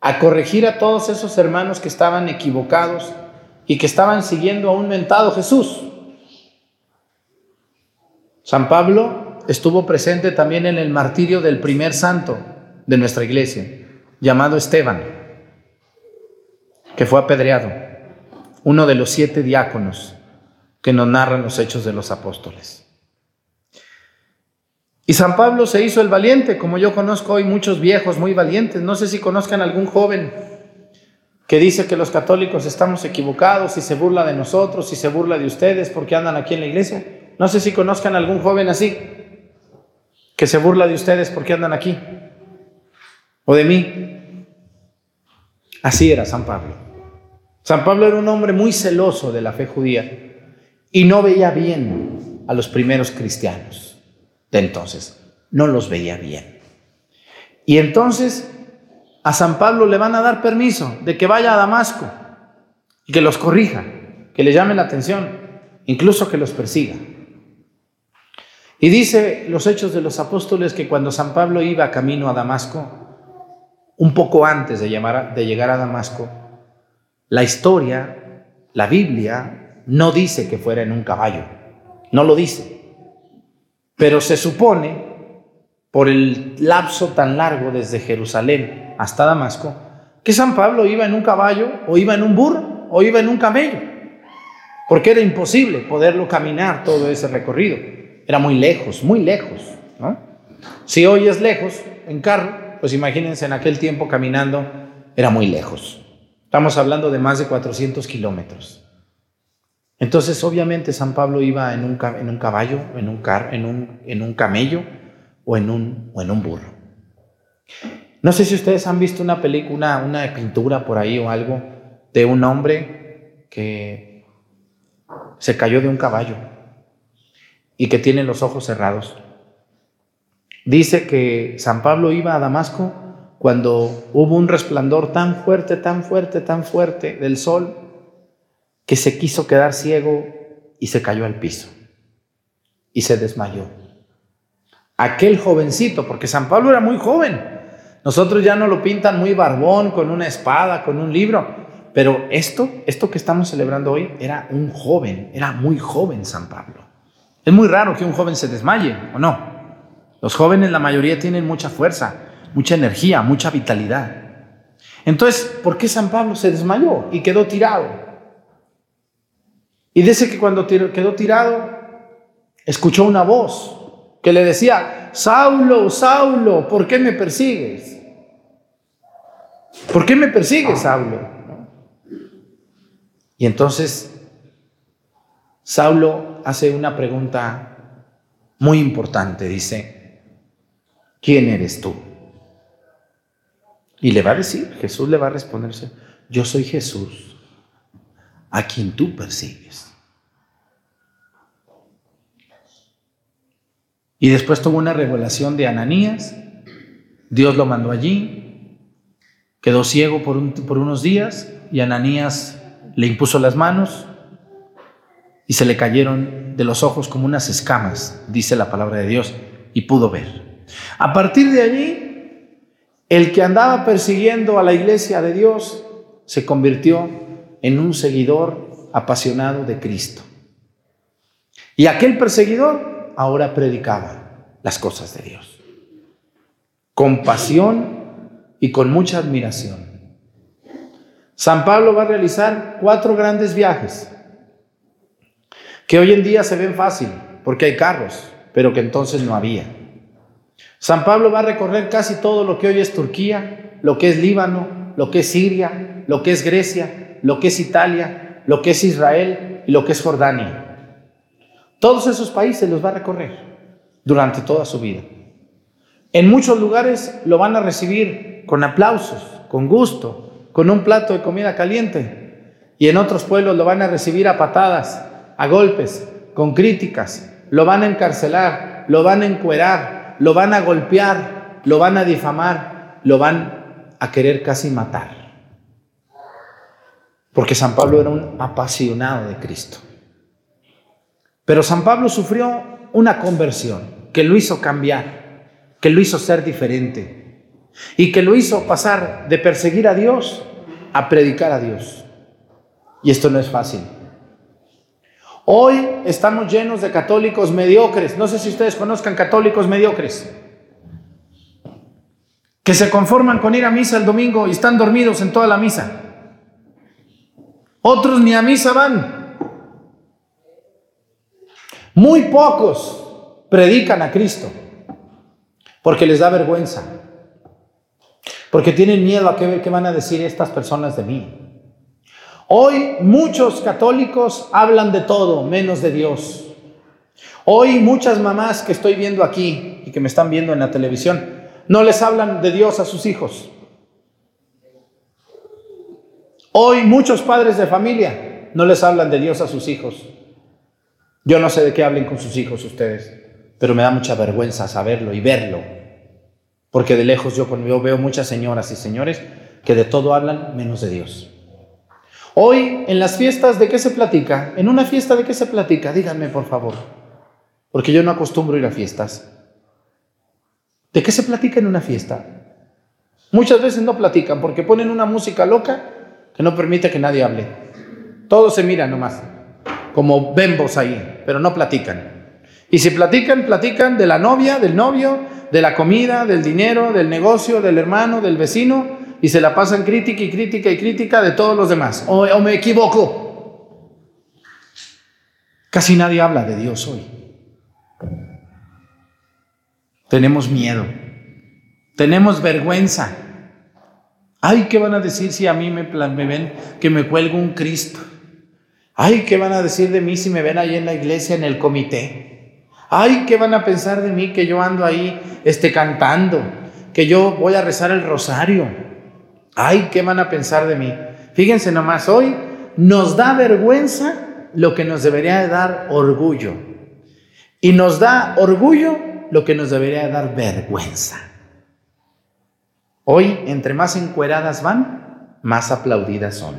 [0.00, 3.12] a corregir a todos esos hermanos que estaban equivocados
[3.66, 5.82] y que estaban siguiendo a un mentado Jesús.
[8.42, 12.38] San Pablo estuvo presente también en el martirio del primer santo
[12.86, 13.64] de nuestra iglesia,
[14.20, 15.02] llamado Esteban,
[16.96, 17.70] que fue apedreado,
[18.64, 20.14] uno de los siete diáconos
[20.80, 22.86] que nos narran los hechos de los apóstoles.
[25.04, 28.82] Y San Pablo se hizo el valiente, como yo conozco hoy muchos viejos muy valientes.
[28.82, 30.32] No sé si conozcan algún joven
[31.46, 35.38] que dice que los católicos estamos equivocados y se burla de nosotros y se burla
[35.38, 37.04] de ustedes porque andan aquí en la iglesia.
[37.38, 38.98] No sé si conozcan algún joven así
[40.36, 41.98] que se burla de ustedes porque andan aquí,
[43.44, 44.46] o de mí.
[45.82, 46.74] Así era San Pablo.
[47.62, 50.52] San Pablo era un hombre muy celoso de la fe judía
[50.92, 53.96] y no veía bien a los primeros cristianos
[54.50, 55.20] de entonces,
[55.50, 56.60] no los veía bien.
[57.64, 58.52] Y entonces
[59.24, 62.08] a San Pablo le van a dar permiso de que vaya a Damasco
[63.06, 63.84] y que los corrija,
[64.34, 65.28] que le llame la atención,
[65.86, 66.94] incluso que los persiga.
[68.78, 72.86] Y dice los hechos de los apóstoles que cuando San Pablo iba camino a Damasco,
[73.96, 74.88] un poco antes de,
[75.34, 76.28] de llegar a Damasco,
[77.28, 81.44] la historia, la Biblia, no dice que fuera en un caballo,
[82.12, 82.76] no lo dice.
[83.96, 85.06] Pero se supone,
[85.90, 89.74] por el lapso tan largo desde Jerusalén hasta Damasco,
[90.22, 93.28] que San Pablo iba en un caballo o iba en un burro o iba en
[93.28, 93.78] un camello,
[94.88, 97.78] porque era imposible poderlo caminar todo ese recorrido.
[98.26, 99.62] Era muy lejos, muy lejos.
[99.98, 100.18] ¿no?
[100.84, 104.66] Si hoy es lejos en carro, pues imagínense en aquel tiempo caminando,
[105.14, 106.02] era muy lejos.
[106.44, 108.82] Estamos hablando de más de 400 kilómetros.
[109.98, 114.00] Entonces, obviamente, San Pablo iba en un, en un caballo, en un, car, en, un,
[114.04, 114.82] en un camello
[115.44, 116.74] o en un, o en un burro.
[118.22, 121.62] No sé si ustedes han visto una película, una, una pintura por ahí o algo
[122.12, 124.26] de un hombre que
[125.38, 126.55] se cayó de un caballo
[127.76, 129.16] y que tiene los ojos cerrados.
[130.64, 132.92] Dice que San Pablo iba a Damasco
[133.38, 137.76] cuando hubo un resplandor tan fuerte, tan fuerte, tan fuerte del sol,
[138.86, 140.26] que se quiso quedar ciego
[140.80, 141.68] y se cayó al piso
[142.92, 143.66] y se desmayó.
[144.96, 147.38] Aquel jovencito, porque San Pablo era muy joven,
[148.04, 151.46] nosotros ya no lo pintan muy barbón, con una espada, con un libro,
[151.92, 156.85] pero esto, esto que estamos celebrando hoy, era un joven, era muy joven San Pablo.
[157.46, 159.38] Es muy raro que un joven se desmaye, ¿o no?
[160.20, 162.16] Los jóvenes, la mayoría, tienen mucha fuerza,
[162.54, 164.10] mucha energía, mucha vitalidad.
[165.04, 167.86] Entonces, ¿por qué San Pablo se desmayó y quedó tirado?
[169.94, 171.70] Y dice que cuando quedó tirado,
[172.64, 177.96] escuchó una voz que le decía, Saulo, Saulo, ¿por qué me persigues?
[179.92, 181.28] ¿Por qué me persigues, Saulo?
[183.38, 184.15] Y entonces
[185.68, 188.04] Saulo hace una pregunta
[188.60, 190.22] muy importante, dice,
[191.20, 191.92] ¿quién eres tú?
[194.00, 195.90] Y le va a decir, Jesús le va a responderse,
[196.28, 197.36] yo soy Jesús,
[198.48, 199.92] a quien tú persigues.
[204.20, 206.36] Y después tuvo una revelación de Ananías,
[207.28, 208.78] Dios lo mandó allí,
[209.60, 212.62] quedó ciego por, por unos días y Ananías
[212.94, 214.06] le impuso las manos
[215.46, 219.34] y se le cayeron de los ojos como unas escamas, dice la palabra de Dios,
[219.72, 220.64] y pudo ver.
[220.98, 222.58] A partir de allí,
[223.08, 225.84] el que andaba persiguiendo a la iglesia de Dios
[226.24, 227.08] se convirtió
[227.62, 230.22] en un seguidor apasionado de Cristo.
[231.76, 235.60] Y aquel perseguidor ahora predicaba las cosas de Dios,
[236.94, 239.86] con pasión y con mucha admiración.
[241.36, 244.10] San Pablo va a realizar cuatro grandes viajes
[245.86, 247.08] que hoy en día se ven fácil
[247.44, 249.64] porque hay carros, pero que entonces no había.
[250.78, 254.18] San Pablo va a recorrer casi todo lo que hoy es Turquía, lo que es
[254.18, 258.70] Líbano, lo que es Siria, lo que es Grecia, lo que es Italia, lo que
[258.70, 260.66] es Israel y lo que es Jordania.
[261.78, 263.38] Todos esos países los va a recorrer
[264.04, 265.02] durante toda su vida.
[266.12, 271.22] En muchos lugares lo van a recibir con aplausos, con gusto, con un plato de
[271.22, 272.54] comida caliente.
[272.78, 277.32] Y en otros pueblos lo van a recibir a patadas, a golpes, con críticas.
[277.50, 282.04] Lo van a encarcelar, lo van a encuerar, lo van a golpear, lo van a
[282.04, 285.26] difamar, lo van a querer casi matar.
[287.32, 289.78] Porque San Pablo era un apasionado de Cristo.
[291.44, 297.26] Pero San Pablo sufrió una conversión que lo hizo cambiar, que lo hizo ser diferente
[297.96, 300.42] y que lo hizo pasar de perseguir a Dios
[300.92, 302.04] a predicar a Dios.
[303.02, 303.80] Y esto no es fácil.
[305.48, 308.18] Hoy estamos llenos de católicos mediocres.
[308.18, 310.34] No sé si ustedes conozcan católicos mediocres.
[312.64, 315.56] Que se conforman con ir a misa el domingo y están dormidos en toda la
[315.56, 316.02] misa.
[317.80, 319.36] Otros ni a misa van.
[321.94, 324.50] Muy pocos predican a Cristo
[325.80, 326.82] porque les da vergüenza.
[328.50, 331.45] Porque tienen miedo a qué, van a decir estas personas de mí.
[332.48, 336.54] Hoy muchos católicos hablan de todo menos de Dios.
[337.44, 341.24] Hoy muchas mamás que estoy viendo aquí y que me están viendo en la televisión,
[341.66, 343.50] no les hablan de Dios a sus hijos.
[346.52, 350.08] Hoy muchos padres de familia no les hablan de Dios a sus hijos.
[351.24, 353.12] Yo no sé de qué hablen con sus hijos ustedes,
[353.58, 355.58] pero me da mucha vergüenza saberlo y verlo.
[356.70, 359.20] Porque de lejos yo, yo veo muchas señoras y señores
[359.64, 361.35] que de todo hablan menos de Dios.
[362.38, 364.52] Hoy, en las fiestas, ¿de qué se platica?
[364.58, 365.90] En una fiesta, ¿de qué se platica?
[365.94, 366.74] Díganme, por favor.
[367.72, 369.32] Porque yo no acostumbro ir a fiestas.
[370.92, 372.26] ¿De qué se platica en una fiesta?
[373.32, 375.82] Muchas veces no platican porque ponen una música loca
[376.36, 377.46] que no permite que nadie hable.
[378.28, 379.22] Todos se miran nomás,
[379.94, 382.34] como bembos ahí, pero no platican.
[382.70, 385.20] Y si platican, platican de la novia, del novio,
[385.50, 389.84] de la comida, del dinero, del negocio, del hermano, del vecino, y se la pasan
[389.84, 392.04] crítica y crítica y crítica de todos los demás.
[392.06, 393.92] O, me equivoco.
[395.70, 397.02] Casi nadie habla de Dios hoy.
[400.08, 400.86] Tenemos miedo.
[401.96, 403.16] Tenemos vergüenza.
[404.40, 407.54] Ay, ¿qué van a decir si a mí me, me ven que me cuelgo un
[407.54, 407.98] Cristo?
[408.94, 411.44] Ay, ¿qué van a decir de mí si me ven ahí en la iglesia, en
[411.44, 412.68] el comité?
[412.88, 416.42] Ay, ¿qué van a pensar de mí que yo ando ahí este, cantando?
[416.96, 418.68] que yo voy a rezar el rosario.
[419.58, 420.94] Ay, ¿qué van a pensar de mí?
[421.32, 422.36] Fíjense nomás, hoy
[422.76, 426.52] nos da vergüenza lo que nos debería de dar orgullo.
[427.62, 428.98] Y nos da orgullo
[429.30, 431.16] lo que nos debería de dar vergüenza.
[433.04, 436.56] Hoy, entre más encueradas van, más aplaudidas son.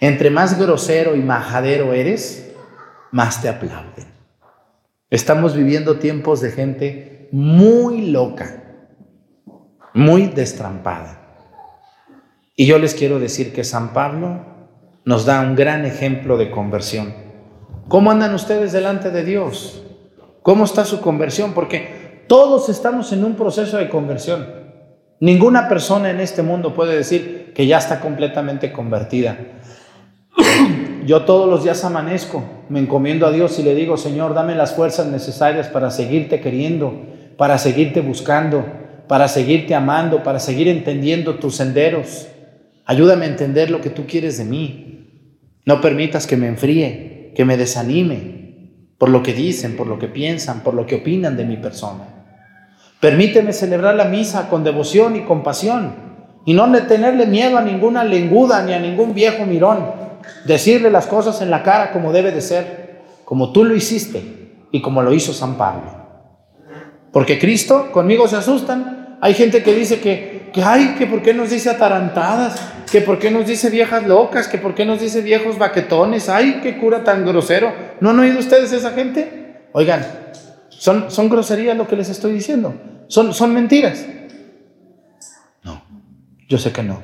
[0.00, 2.54] Entre más grosero y majadero eres,
[3.12, 4.06] más te aplauden.
[5.10, 8.62] Estamos viviendo tiempos de gente muy loca,
[9.92, 11.27] muy destrampada.
[12.60, 14.40] Y yo les quiero decir que San Pablo
[15.04, 17.14] nos da un gran ejemplo de conversión.
[17.86, 19.84] ¿Cómo andan ustedes delante de Dios?
[20.42, 21.52] ¿Cómo está su conversión?
[21.52, 24.44] Porque todos estamos en un proceso de conversión.
[25.20, 29.38] Ninguna persona en este mundo puede decir que ya está completamente convertida.
[31.06, 34.74] Yo todos los días amanezco, me encomiendo a Dios y le digo, Señor, dame las
[34.74, 37.06] fuerzas necesarias para seguirte queriendo,
[37.36, 38.64] para seguirte buscando,
[39.06, 42.26] para seguirte amando, para seguir entendiendo tus senderos.
[42.88, 45.34] Ayúdame a entender lo que tú quieres de mí.
[45.66, 48.38] No permitas que me enfríe, que me desanime
[48.96, 52.04] por lo que dicen, por lo que piensan, por lo que opinan de mi persona.
[52.98, 55.92] Permíteme celebrar la misa con devoción y compasión
[56.46, 59.90] y no tenerle miedo a ninguna lenguda ni a ningún viejo mirón.
[60.46, 64.80] Decirle las cosas en la cara como debe de ser, como tú lo hiciste y
[64.80, 65.92] como lo hizo San Pablo.
[67.12, 69.18] Porque Cristo, conmigo se asustan.
[69.20, 73.18] Hay gente que dice que, que ay, que por qué nos dice atarantadas, que por
[73.18, 77.04] qué nos dice viejas locas, que por qué nos dice viejos baquetones, ay, qué cura
[77.04, 77.72] tan grosero.
[78.00, 79.68] ¿No han oído ustedes esa gente?
[79.72, 80.06] Oigan,
[80.68, 82.74] son, son groserías lo que les estoy diciendo,
[83.08, 84.06] son, son mentiras.
[85.62, 85.82] No,
[86.48, 87.00] yo sé que no.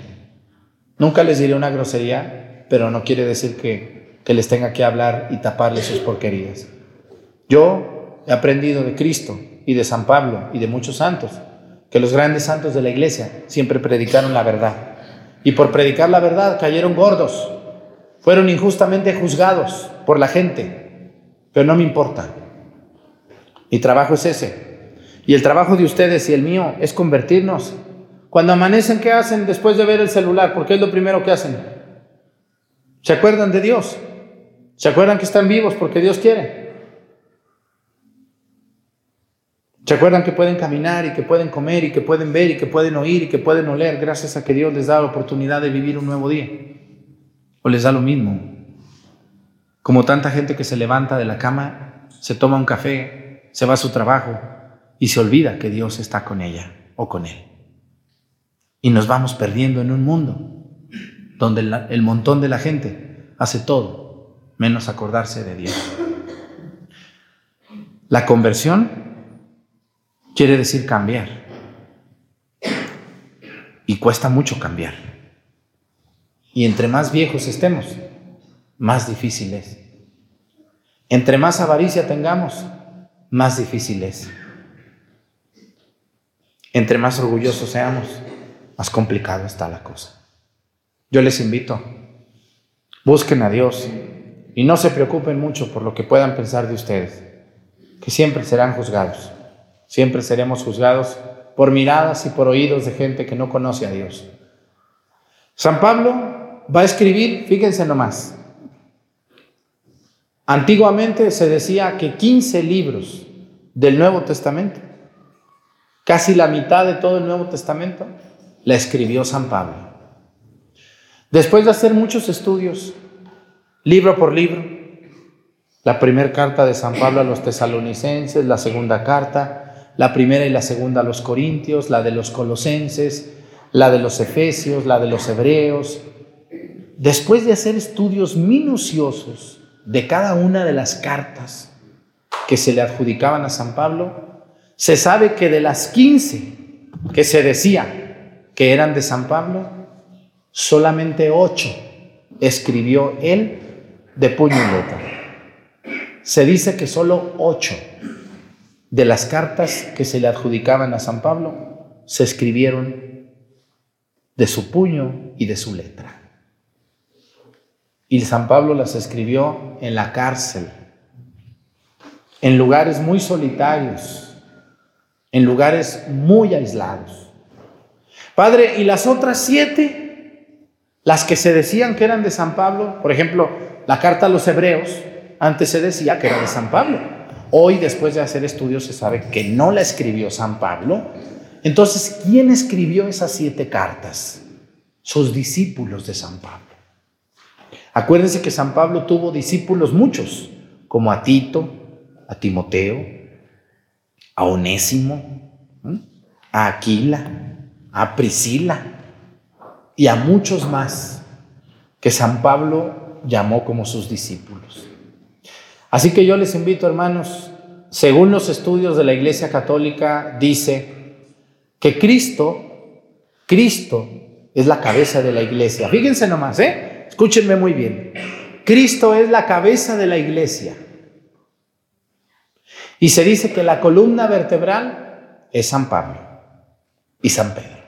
[0.99, 5.29] Nunca les diré una grosería, pero no quiere decir que, que les tenga que hablar
[5.31, 6.69] y taparles sus porquerías.
[7.49, 11.33] Yo he aprendido de Cristo y de San Pablo y de muchos santos
[11.95, 14.75] que los grandes santos de la iglesia siempre predicaron la verdad.
[15.45, 17.53] Y por predicar la verdad cayeron gordos,
[18.19, 21.13] fueron injustamente juzgados por la gente,
[21.53, 22.31] pero no me importa.
[23.71, 24.97] Mi trabajo es ese.
[25.25, 27.77] Y el trabajo de ustedes y el mío es convertirnos.
[28.29, 30.53] Cuando amanecen, ¿qué hacen después de ver el celular?
[30.53, 31.57] Porque es lo primero que hacen.
[33.03, 33.97] ¿Se acuerdan de Dios?
[34.75, 36.64] ¿Se acuerdan que están vivos porque Dios quiere?
[39.87, 42.67] ¿Se acuerdan que pueden caminar y que pueden comer y que pueden ver y que
[42.67, 45.69] pueden oír y que pueden oler gracias a que Dios les da la oportunidad de
[45.69, 46.49] vivir un nuevo día?
[47.61, 48.55] ¿O les da lo mismo?
[49.83, 53.75] Como tanta gente que se levanta de la cama, se toma un café, se va
[53.75, 54.41] a su trabajo
[54.99, 57.45] y se olvida que Dios está con ella o con él.
[58.81, 60.79] Y nos vamos perdiendo en un mundo
[61.39, 61.61] donde
[61.91, 65.93] el montón de la gente hace todo menos acordarse de Dios.
[68.09, 69.14] La conversión
[70.35, 71.45] quiere decir cambiar.
[73.87, 74.95] Y cuesta mucho cambiar.
[76.53, 77.97] Y entre más viejos estemos,
[78.79, 79.79] más difícil es.
[81.09, 82.65] Entre más avaricia tengamos,
[83.31, 84.31] más difícil es.
[86.73, 88.07] Entre más orgullosos seamos,
[88.77, 90.23] más complicado está la cosa.
[91.11, 91.81] Yo les invito,
[93.05, 93.89] busquen a Dios
[94.55, 97.23] y no se preocupen mucho por lo que puedan pensar de ustedes,
[98.01, 99.31] que siempre serán juzgados.
[99.95, 101.17] Siempre seremos juzgados
[101.55, 104.29] por miradas y por oídos de gente que no conoce a Dios.
[105.55, 108.37] San Pablo va a escribir, fíjense nomás,
[110.47, 113.25] antiguamente se decía que 15 libros
[113.73, 114.81] del Nuevo Testamento,
[116.05, 118.05] casi la mitad de todo el Nuevo Testamento,
[118.65, 119.77] la escribió San Pablo.
[121.31, 122.95] Después de hacer muchos estudios,
[123.85, 124.61] libro por libro,
[125.85, 129.64] la primera carta de San Pablo a los tesalonicenses, la segunda carta,
[129.97, 133.33] la primera y la segunda a los corintios, la de los colosenses,
[133.73, 136.01] la de los efesios, la de los hebreos.
[136.97, 141.73] Después de hacer estudios minuciosos de cada una de las cartas
[142.49, 144.45] que se le adjudicaban a San Pablo,
[144.77, 146.55] se sabe que de las 15
[147.13, 149.69] que se decía que eran de San Pablo,
[150.51, 151.69] solamente 8
[152.41, 153.59] escribió él
[154.17, 155.01] de puño y letra.
[156.23, 157.75] Se dice que solo 8
[158.95, 163.27] de las cartas que se le adjudicaban a San Pablo se escribieron
[164.37, 166.23] de su puño y de su letra.
[168.07, 170.69] Y San Pablo las escribió en la cárcel,
[172.41, 174.37] en lugares muy solitarios,
[175.33, 177.33] en lugares muy aislados.
[178.37, 180.69] Padre, ¿y las otras siete?
[181.03, 183.51] Las que se decían que eran de San Pablo, por ejemplo,
[183.89, 185.03] la carta a los hebreos,
[185.41, 187.14] antes se decía que era de San Pablo.
[187.57, 191.13] Hoy, después de hacer estudios, se sabe que no la escribió San Pablo
[191.63, 194.43] Entonces, ¿quién escribió esas siete cartas?
[195.03, 196.67] Sus discípulos de San Pablo.
[197.93, 200.51] Acuérdense que San Pablo tuvo discípulos muchos,
[200.89, 201.73] como a Tito,
[202.29, 203.07] a Timoteo,
[204.35, 205.79] a Onésimo,
[206.51, 207.31] a Aquila,
[207.93, 208.85] a Priscila
[209.95, 211.23] y a muchos más
[212.01, 214.89] que San Pablo llamó como sus discípulos.
[215.95, 217.53] Así que yo les invito, hermanos,
[217.89, 220.89] según los estudios de la Iglesia Católica, dice
[221.79, 223.05] que Cristo,
[223.47, 224.09] Cristo
[224.53, 225.89] es la cabeza de la iglesia.
[225.89, 227.07] Fíjense nomás, ¿eh?
[227.07, 228.13] Escúchenme muy bien.
[228.65, 230.75] Cristo es la cabeza de la iglesia.
[232.99, 236.21] Y se dice que la columna vertebral es San Pablo
[237.23, 237.79] y San Pedro.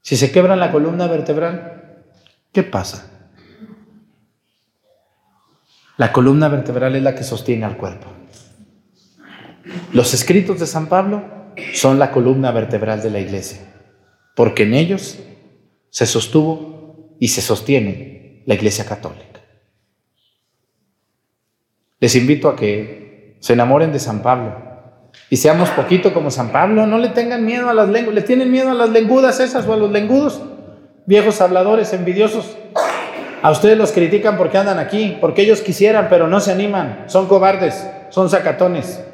[0.00, 2.04] Si se quebra la columna vertebral,
[2.52, 3.11] ¿qué pasa?
[6.02, 8.08] La columna vertebral es la que sostiene al cuerpo.
[9.92, 11.22] Los escritos de San Pablo
[11.74, 13.60] son la columna vertebral de la iglesia,
[14.34, 15.20] porque en ellos
[15.90, 19.42] se sostuvo y se sostiene la iglesia católica.
[22.00, 24.56] Les invito a que se enamoren de San Pablo
[25.30, 28.50] y seamos poquito como San Pablo, no le tengan miedo a las lenguas, le tienen
[28.50, 30.42] miedo a las lengudas esas o a los lengudos,
[31.06, 32.56] viejos habladores envidiosos.
[33.42, 37.04] A ustedes los critican porque andan aquí, porque ellos quisieran, pero no se animan.
[37.06, 39.04] Son cobardes, son sacatones.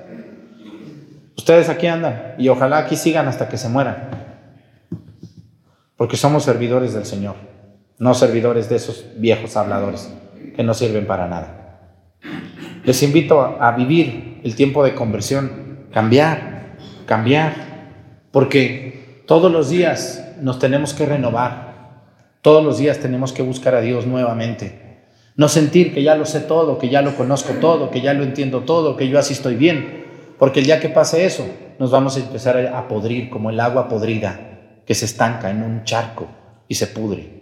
[1.34, 4.10] Ustedes aquí andan y ojalá aquí sigan hasta que se mueran.
[5.96, 7.36] Porque somos servidores del Señor,
[7.98, 10.12] no servidores de esos viejos habladores
[10.54, 11.80] que no sirven para nada.
[12.84, 16.76] Les invito a, a vivir el tiempo de conversión, cambiar,
[17.06, 17.54] cambiar,
[18.30, 21.67] porque todos los días nos tenemos que renovar
[22.42, 25.06] todos los días tenemos que buscar a Dios nuevamente.
[25.36, 28.22] No sentir que ya lo sé todo, que ya lo conozco todo, que ya lo
[28.24, 30.06] entiendo todo, que yo así estoy bien.
[30.38, 31.46] Porque el día que pase eso,
[31.78, 34.40] nos vamos a empezar a podrir como el agua podrida
[34.84, 36.26] que se estanca en un charco
[36.66, 37.38] y se pudre.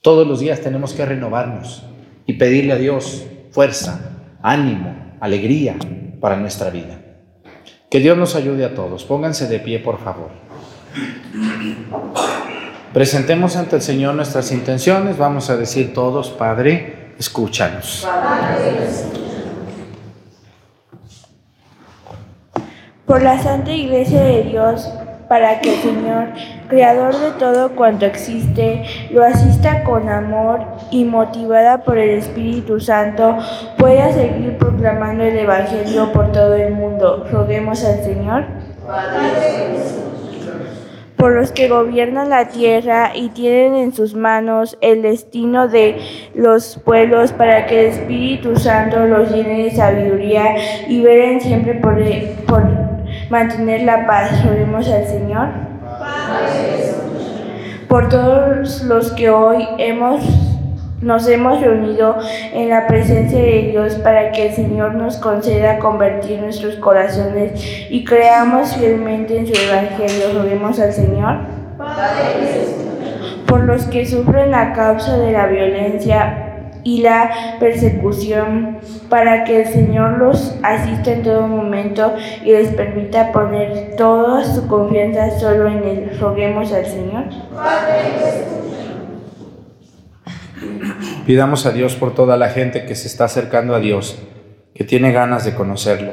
[0.00, 1.82] Todos los días tenemos que renovarnos
[2.26, 5.76] y pedirle a Dios fuerza, ánimo, alegría
[6.20, 7.00] para nuestra vida.
[7.90, 9.04] Que Dios nos ayude a todos.
[9.04, 10.30] Pónganse de pie, por favor.
[12.94, 15.18] Presentemos ante el Señor nuestras intenciones.
[15.18, 18.06] Vamos a decir todos, Padre, escúchanos.
[23.04, 24.88] Por la Santa Iglesia de Dios,
[25.28, 26.28] para que el Señor,
[26.68, 30.60] Creador de todo cuanto existe, lo asista con amor
[30.92, 33.38] y motivada por el Espíritu Santo,
[33.76, 37.26] pueda seguir proclamando el Evangelio por todo el mundo.
[37.28, 38.44] Roguemos al Señor.
[38.86, 40.03] Padre
[41.24, 45.96] por los que gobiernan la tierra y tienen en sus manos el destino de
[46.34, 50.54] los pueblos, para que el Espíritu Santo los llene de sabiduría
[50.86, 51.96] y velen siempre por,
[52.46, 52.62] por
[53.30, 54.32] mantener la paz.
[54.46, 55.48] Oremos al Señor.
[57.88, 60.20] Por todos los que hoy hemos
[61.04, 62.16] nos hemos reunido
[62.52, 67.52] en la presencia de Dios para que el Señor nos conceda convertir nuestros corazones
[67.90, 70.40] y creamos fielmente en su Evangelio.
[70.40, 71.40] Roguemos al Señor.
[73.46, 76.40] Por los que sufren a causa de la violencia
[76.82, 77.30] y la
[77.60, 78.78] persecución,
[79.08, 84.66] para que el Señor los asista en todo momento y les permita poner toda su
[84.66, 86.18] confianza solo en Él.
[86.20, 87.24] Roguemos al Señor.
[91.26, 94.18] Pidamos a Dios por toda la gente que se está acercando a Dios,
[94.74, 96.12] que tiene ganas de conocerlo,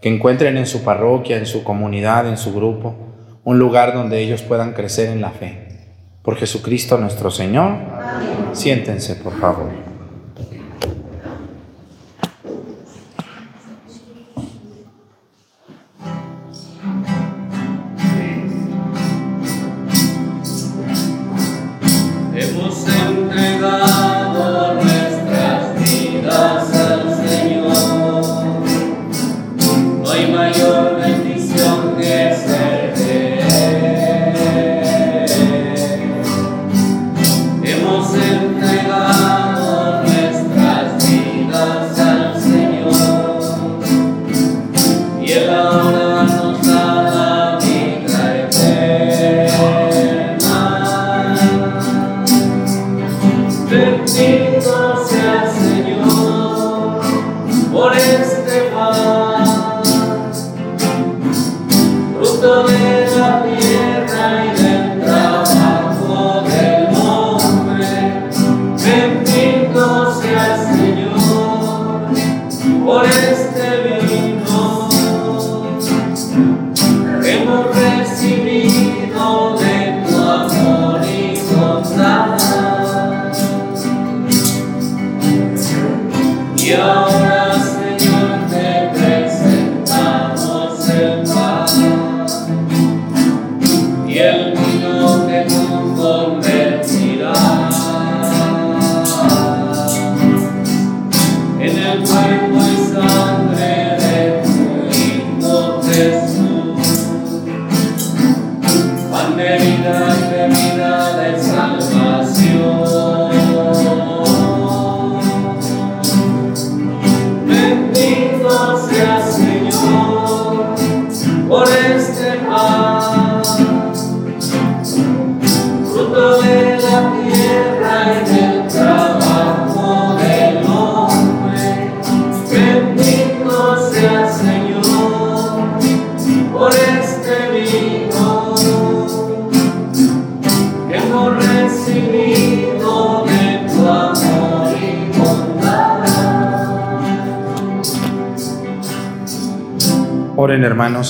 [0.00, 2.94] que encuentren en su parroquia, en su comunidad, en su grupo,
[3.42, 5.66] un lugar donde ellos puedan crecer en la fe.
[6.22, 7.76] Por Jesucristo nuestro Señor.
[8.52, 9.85] Siéntense, por favor.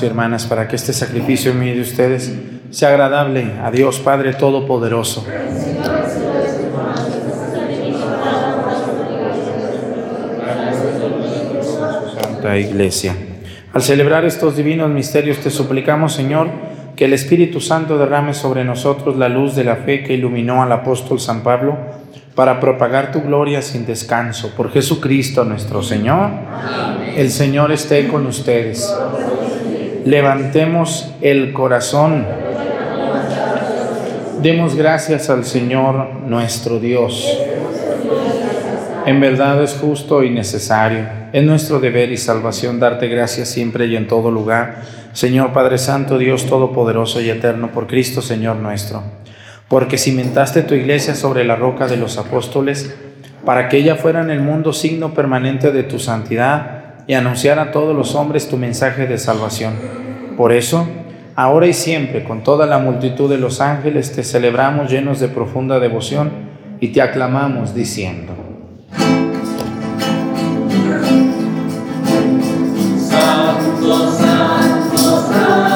[0.03, 2.33] Y hermanas para que este sacrificio mío de ustedes
[2.71, 5.25] sea agradable a Dios Padre Todopoderoso.
[12.21, 13.15] Santa Iglesia.
[13.73, 16.49] Al celebrar estos divinos misterios te suplicamos, Señor,
[16.97, 20.73] que el Espíritu Santo derrame sobre nosotros la luz de la fe que iluminó al
[20.73, 21.77] apóstol San Pablo
[22.35, 24.53] para propagar tu gloria sin descanso.
[24.57, 26.31] Por Jesucristo nuestro Señor.
[27.17, 28.95] El Señor esté con ustedes.
[30.07, 32.25] Levantemos el corazón.
[34.41, 37.29] Demos gracias al Señor nuestro Dios.
[39.05, 41.09] En verdad es justo y necesario.
[41.33, 44.83] Es nuestro deber y salvación darte gracias siempre y en todo lugar.
[45.13, 49.03] Señor Padre Santo, Dios Todopoderoso y Eterno, por Cristo Señor nuestro.
[49.67, 52.95] Porque cimentaste tu iglesia sobre la roca de los apóstoles,
[53.45, 56.76] para que ella fuera en el mundo signo permanente de tu santidad
[57.07, 59.75] y anunciara a todos los hombres tu mensaje de salvación.
[60.37, 60.87] Por eso,
[61.35, 65.79] ahora y siempre, con toda la multitud de los ángeles, te celebramos llenos de profunda
[65.79, 66.31] devoción
[66.81, 68.35] y te aclamamos diciendo.
[72.99, 75.76] Santo, santo, santo,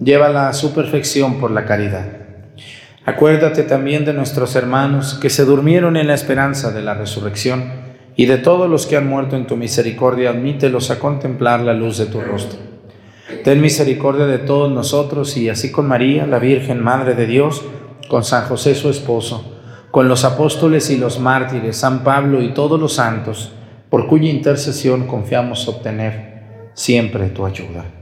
[0.00, 2.06] llévala a su perfección por la caridad.
[3.04, 7.64] Acuérdate también de nuestros hermanos que se durmieron en la esperanza de la resurrección
[8.14, 11.98] y de todos los que han muerto en tu misericordia, admítelos a contemplar la luz
[11.98, 12.58] de tu rostro.
[13.42, 17.64] Ten misericordia de todos nosotros y así con María, la Virgen Madre de Dios,
[18.08, 19.58] con San José su esposo,
[19.90, 23.52] con los apóstoles y los mártires, San Pablo y todos los santos,
[23.90, 28.01] por cuya intercesión confiamos obtener siempre tu ayuda.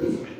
[0.00, 0.39] Cordero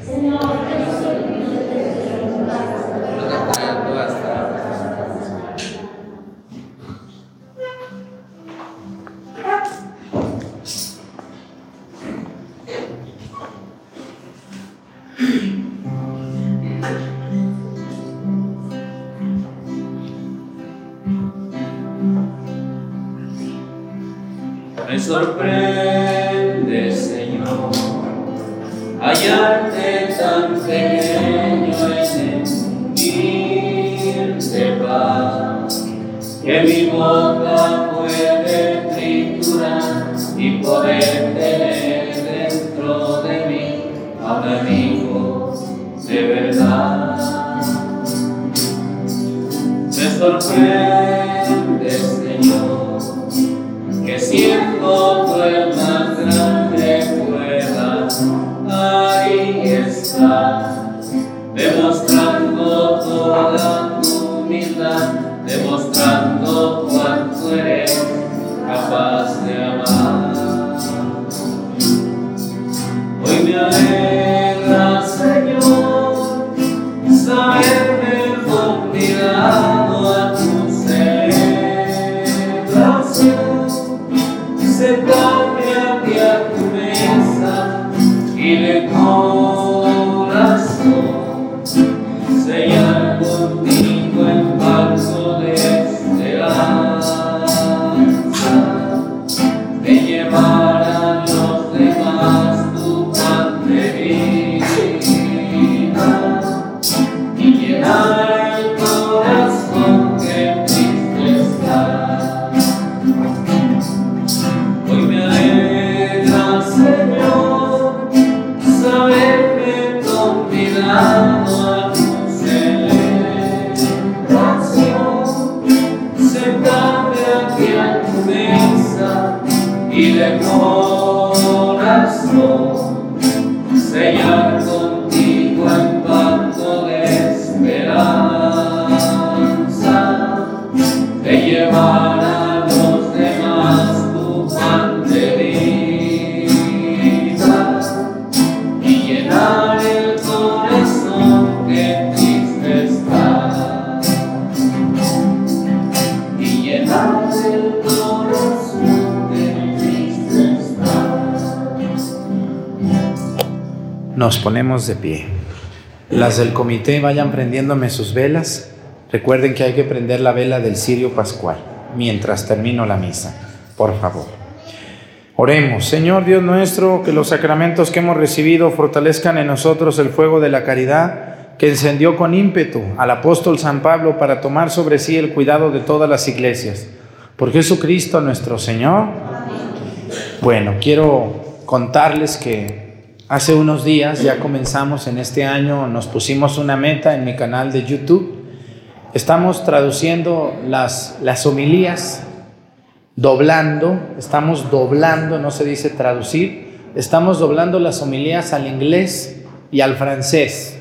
[164.21, 165.25] Nos ponemos de pie.
[166.11, 168.69] Las del comité vayan prendiéndome sus velas.
[169.11, 171.57] Recuerden que hay que prender la vela del cirio pascual
[171.97, 173.33] mientras termino la misa.
[173.75, 174.27] Por favor.
[175.37, 180.39] Oremos, Señor Dios nuestro, que los sacramentos que hemos recibido fortalezcan en nosotros el fuego
[180.39, 185.17] de la caridad que encendió con ímpetu al apóstol San Pablo para tomar sobre sí
[185.17, 186.87] el cuidado de todas las iglesias.
[187.37, 189.07] Por Jesucristo nuestro Señor.
[190.41, 192.90] Bueno, quiero contarles que
[193.31, 197.71] hace unos días ya comenzamos en este año, nos pusimos una meta en mi canal
[197.71, 198.43] de YouTube.
[199.13, 202.23] Estamos traduciendo las, las homilías,
[203.15, 209.95] doblando, estamos doblando, no se dice traducir, estamos doblando las homilías al inglés y al
[209.95, 210.77] francés.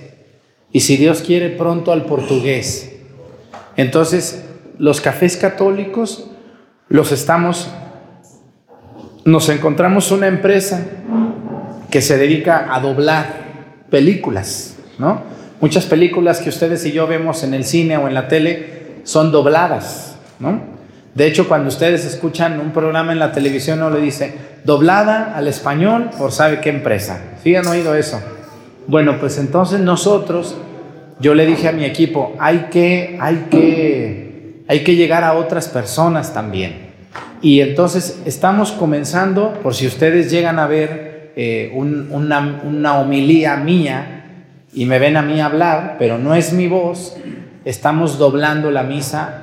[0.72, 2.96] Y si Dios quiere, pronto al portugués.
[3.76, 4.44] Entonces,
[4.76, 6.28] los cafés católicos
[6.88, 7.70] los estamos,
[9.24, 10.84] nos encontramos una empresa
[11.90, 13.26] que se dedica a doblar
[13.90, 15.22] películas, ¿no?
[15.60, 19.30] Muchas películas que ustedes y yo vemos en el cine o en la tele son
[19.32, 20.80] dobladas, ¿no?
[21.14, 24.32] De hecho, cuando ustedes escuchan un programa en la televisión, no le dice
[24.64, 27.20] doblada al español por sabe qué empresa.
[27.42, 28.20] ¿Sí han oído eso?
[28.86, 30.56] Bueno, pues entonces nosotros,
[31.18, 35.68] yo le dije a mi equipo, hay que, hay que, hay que llegar a otras
[35.68, 36.90] personas también.
[37.42, 41.09] Y entonces estamos comenzando, por si ustedes llegan a ver
[41.42, 44.24] eh, un- una, una homilía mía
[44.74, 47.16] y me ven a mí hablar, pero no es mi voz,
[47.64, 49.42] estamos doblando la misa,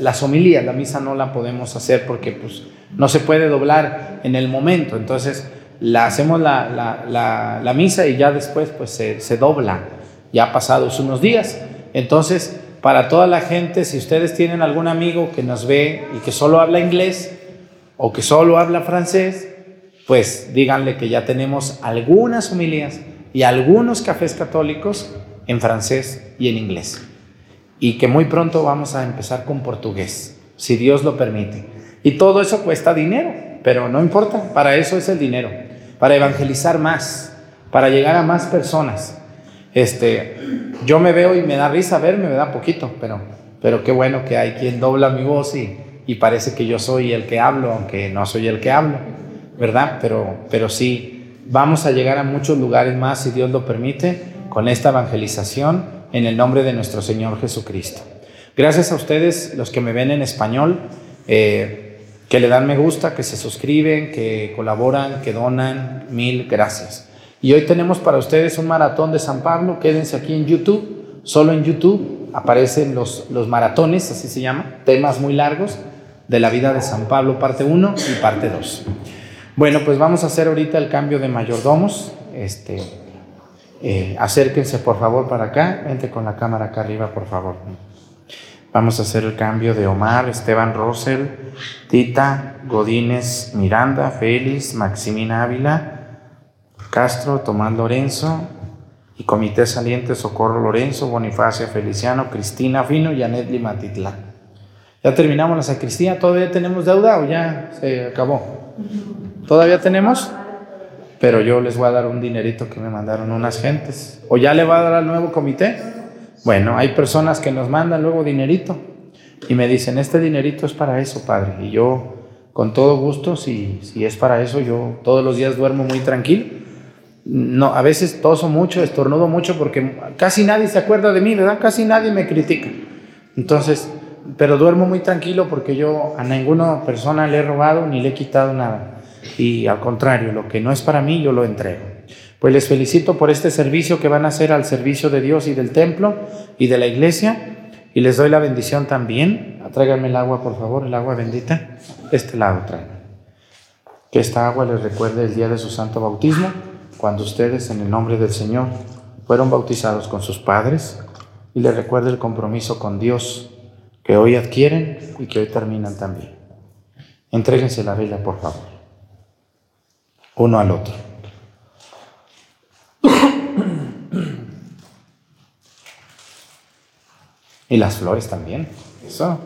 [0.00, 2.64] las homilías, la misa no la podemos hacer porque pues,
[2.96, 5.48] no se puede doblar en el momento, entonces
[5.80, 9.80] la hacemos la, la- la- la misa y ya después pues se, se dobla,
[10.34, 11.60] ya pasados unos días.
[11.94, 16.30] Entonces, para toda la gente, si ustedes tienen algún amigo que nos ve y que
[16.32, 17.38] solo habla inglés
[17.96, 19.55] o que solo habla francés,
[20.06, 23.00] pues díganle que ya tenemos algunas homilías
[23.32, 25.14] y algunos cafés católicos
[25.46, 27.04] en francés y en inglés.
[27.80, 31.66] Y que muy pronto vamos a empezar con portugués, si Dios lo permite.
[32.02, 35.50] Y todo eso cuesta dinero, pero no importa, para eso es el dinero,
[35.98, 37.36] para evangelizar más,
[37.72, 39.20] para llegar a más personas.
[39.74, 40.36] Este,
[40.86, 43.20] yo me veo y me da risa verme, me da poquito, pero,
[43.60, 45.76] pero qué bueno que hay quien dobla mi voz y,
[46.06, 48.98] y parece que yo soy el que hablo, aunque no soy el que hablo,
[49.58, 49.98] ¿verdad?
[50.00, 54.68] Pero, pero sí, vamos a llegar a muchos lugares más, si Dios lo permite, con
[54.68, 58.02] esta evangelización en el nombre de nuestro Señor Jesucristo.
[58.56, 60.80] Gracias a ustedes, los que me ven en español,
[61.28, 67.08] eh, que le dan me gusta, que se suscriben, que colaboran, que donan, mil gracias.
[67.42, 71.52] Y hoy tenemos para ustedes un maratón de San Pablo, quédense aquí en YouTube, solo
[71.52, 75.78] en YouTube aparecen los, los maratones, así se llama, temas muy largos
[76.28, 78.86] de la vida de San Pablo, parte 1 y parte 2.
[79.56, 82.12] Bueno, pues vamos a hacer ahorita el cambio de mayordomos.
[82.34, 82.82] Este,
[83.80, 87.56] eh, acérquense por favor para acá, vente con la cámara acá arriba, por favor.
[88.74, 91.54] Vamos a hacer el cambio de Omar, Esteban Rosel,
[91.88, 96.00] Tita, Godínez, Miranda, Félix, Maximina Ávila,
[96.90, 98.42] Castro, Tomás Lorenzo
[99.16, 104.16] y Comité Saliente Socorro Lorenzo, Bonifacio Feliciano, Cristina Fino y Anet Limatitlán.
[105.02, 108.74] Ya terminamos la sacristía, ¿todavía tenemos deuda o ya se acabó?
[109.46, 110.30] ¿Todavía tenemos?
[111.20, 114.20] Pero yo les voy a dar un dinerito que me mandaron unas gentes.
[114.28, 115.76] ¿O ya le va a dar al nuevo comité?
[116.44, 118.76] Bueno, hay personas que nos mandan luego dinerito
[119.48, 121.54] y me dicen, este dinerito es para eso, padre.
[121.62, 122.14] Y yo,
[122.52, 126.46] con todo gusto, si, si es para eso, yo todos los días duermo muy tranquilo.
[127.24, 131.58] No, a veces toso mucho, estornudo mucho porque casi nadie se acuerda de mí, ¿verdad?
[131.60, 132.68] Casi nadie me critica.
[133.36, 133.90] Entonces,
[134.36, 138.14] pero duermo muy tranquilo porque yo a ninguna persona le he robado ni le he
[138.14, 138.95] quitado nada.
[139.38, 141.84] Y al contrario, lo que no es para mí, yo lo entrego.
[142.38, 145.54] Pues les felicito por este servicio que van a hacer al servicio de Dios y
[145.54, 146.14] del templo
[146.58, 147.72] y de la iglesia.
[147.94, 149.62] Y les doy la bendición también.
[149.72, 151.78] Tráiganme el agua, por favor, el agua bendita.
[152.12, 152.96] Este lado tráiganme.
[154.12, 156.52] Que esta agua les recuerde el día de su santo bautismo,
[156.98, 158.68] cuando ustedes, en el nombre del Señor,
[159.26, 161.02] fueron bautizados con sus padres.
[161.54, 163.50] Y les recuerde el compromiso con Dios
[164.04, 166.36] que hoy adquieren y que hoy terminan también.
[167.32, 168.75] Entréguense la vela, por favor
[170.36, 170.94] uno al otro.
[177.68, 178.68] Y las flores también.
[179.04, 179.40] Eso.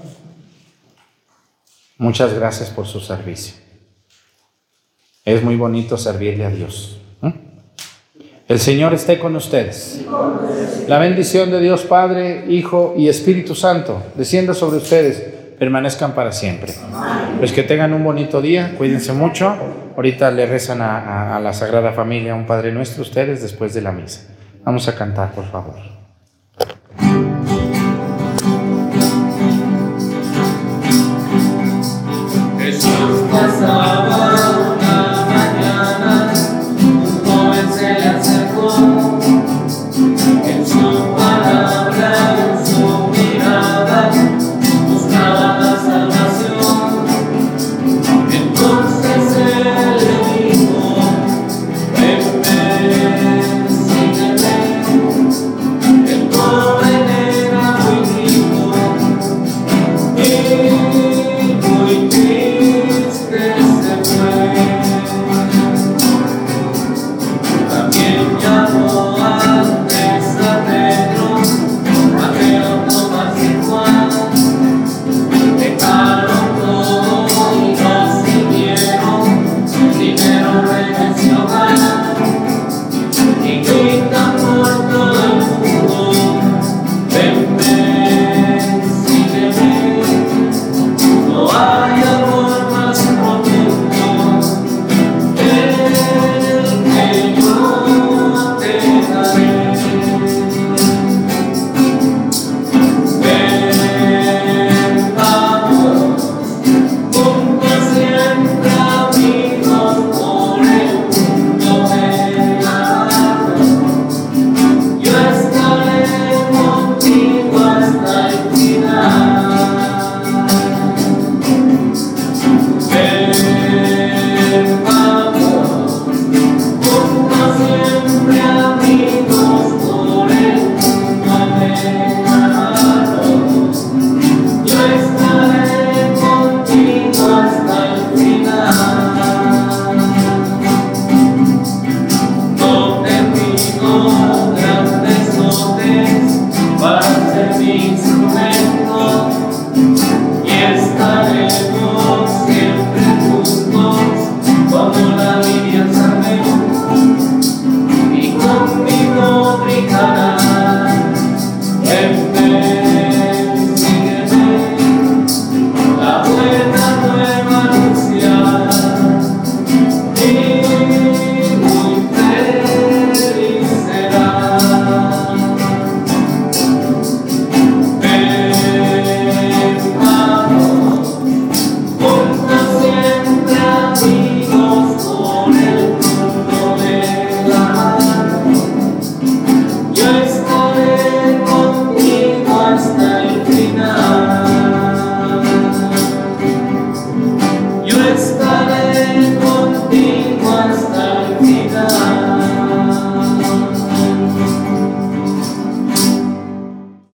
[1.97, 3.55] Muchas gracias por su servicio.
[5.25, 7.01] Es muy bonito servirle a Dios.
[8.51, 10.01] El Señor esté con ustedes.
[10.89, 16.73] La bendición de Dios Padre, Hijo y Espíritu Santo descienda sobre ustedes permanezcan para siempre.
[17.39, 19.55] Pues que tengan un bonito día, cuídense mucho.
[19.95, 24.23] Ahorita le rezan a, la Sagrada Familia, un Padre Nuestro, ustedes después de la misa.
[24.65, 25.77] Vamos a cantar, por favor.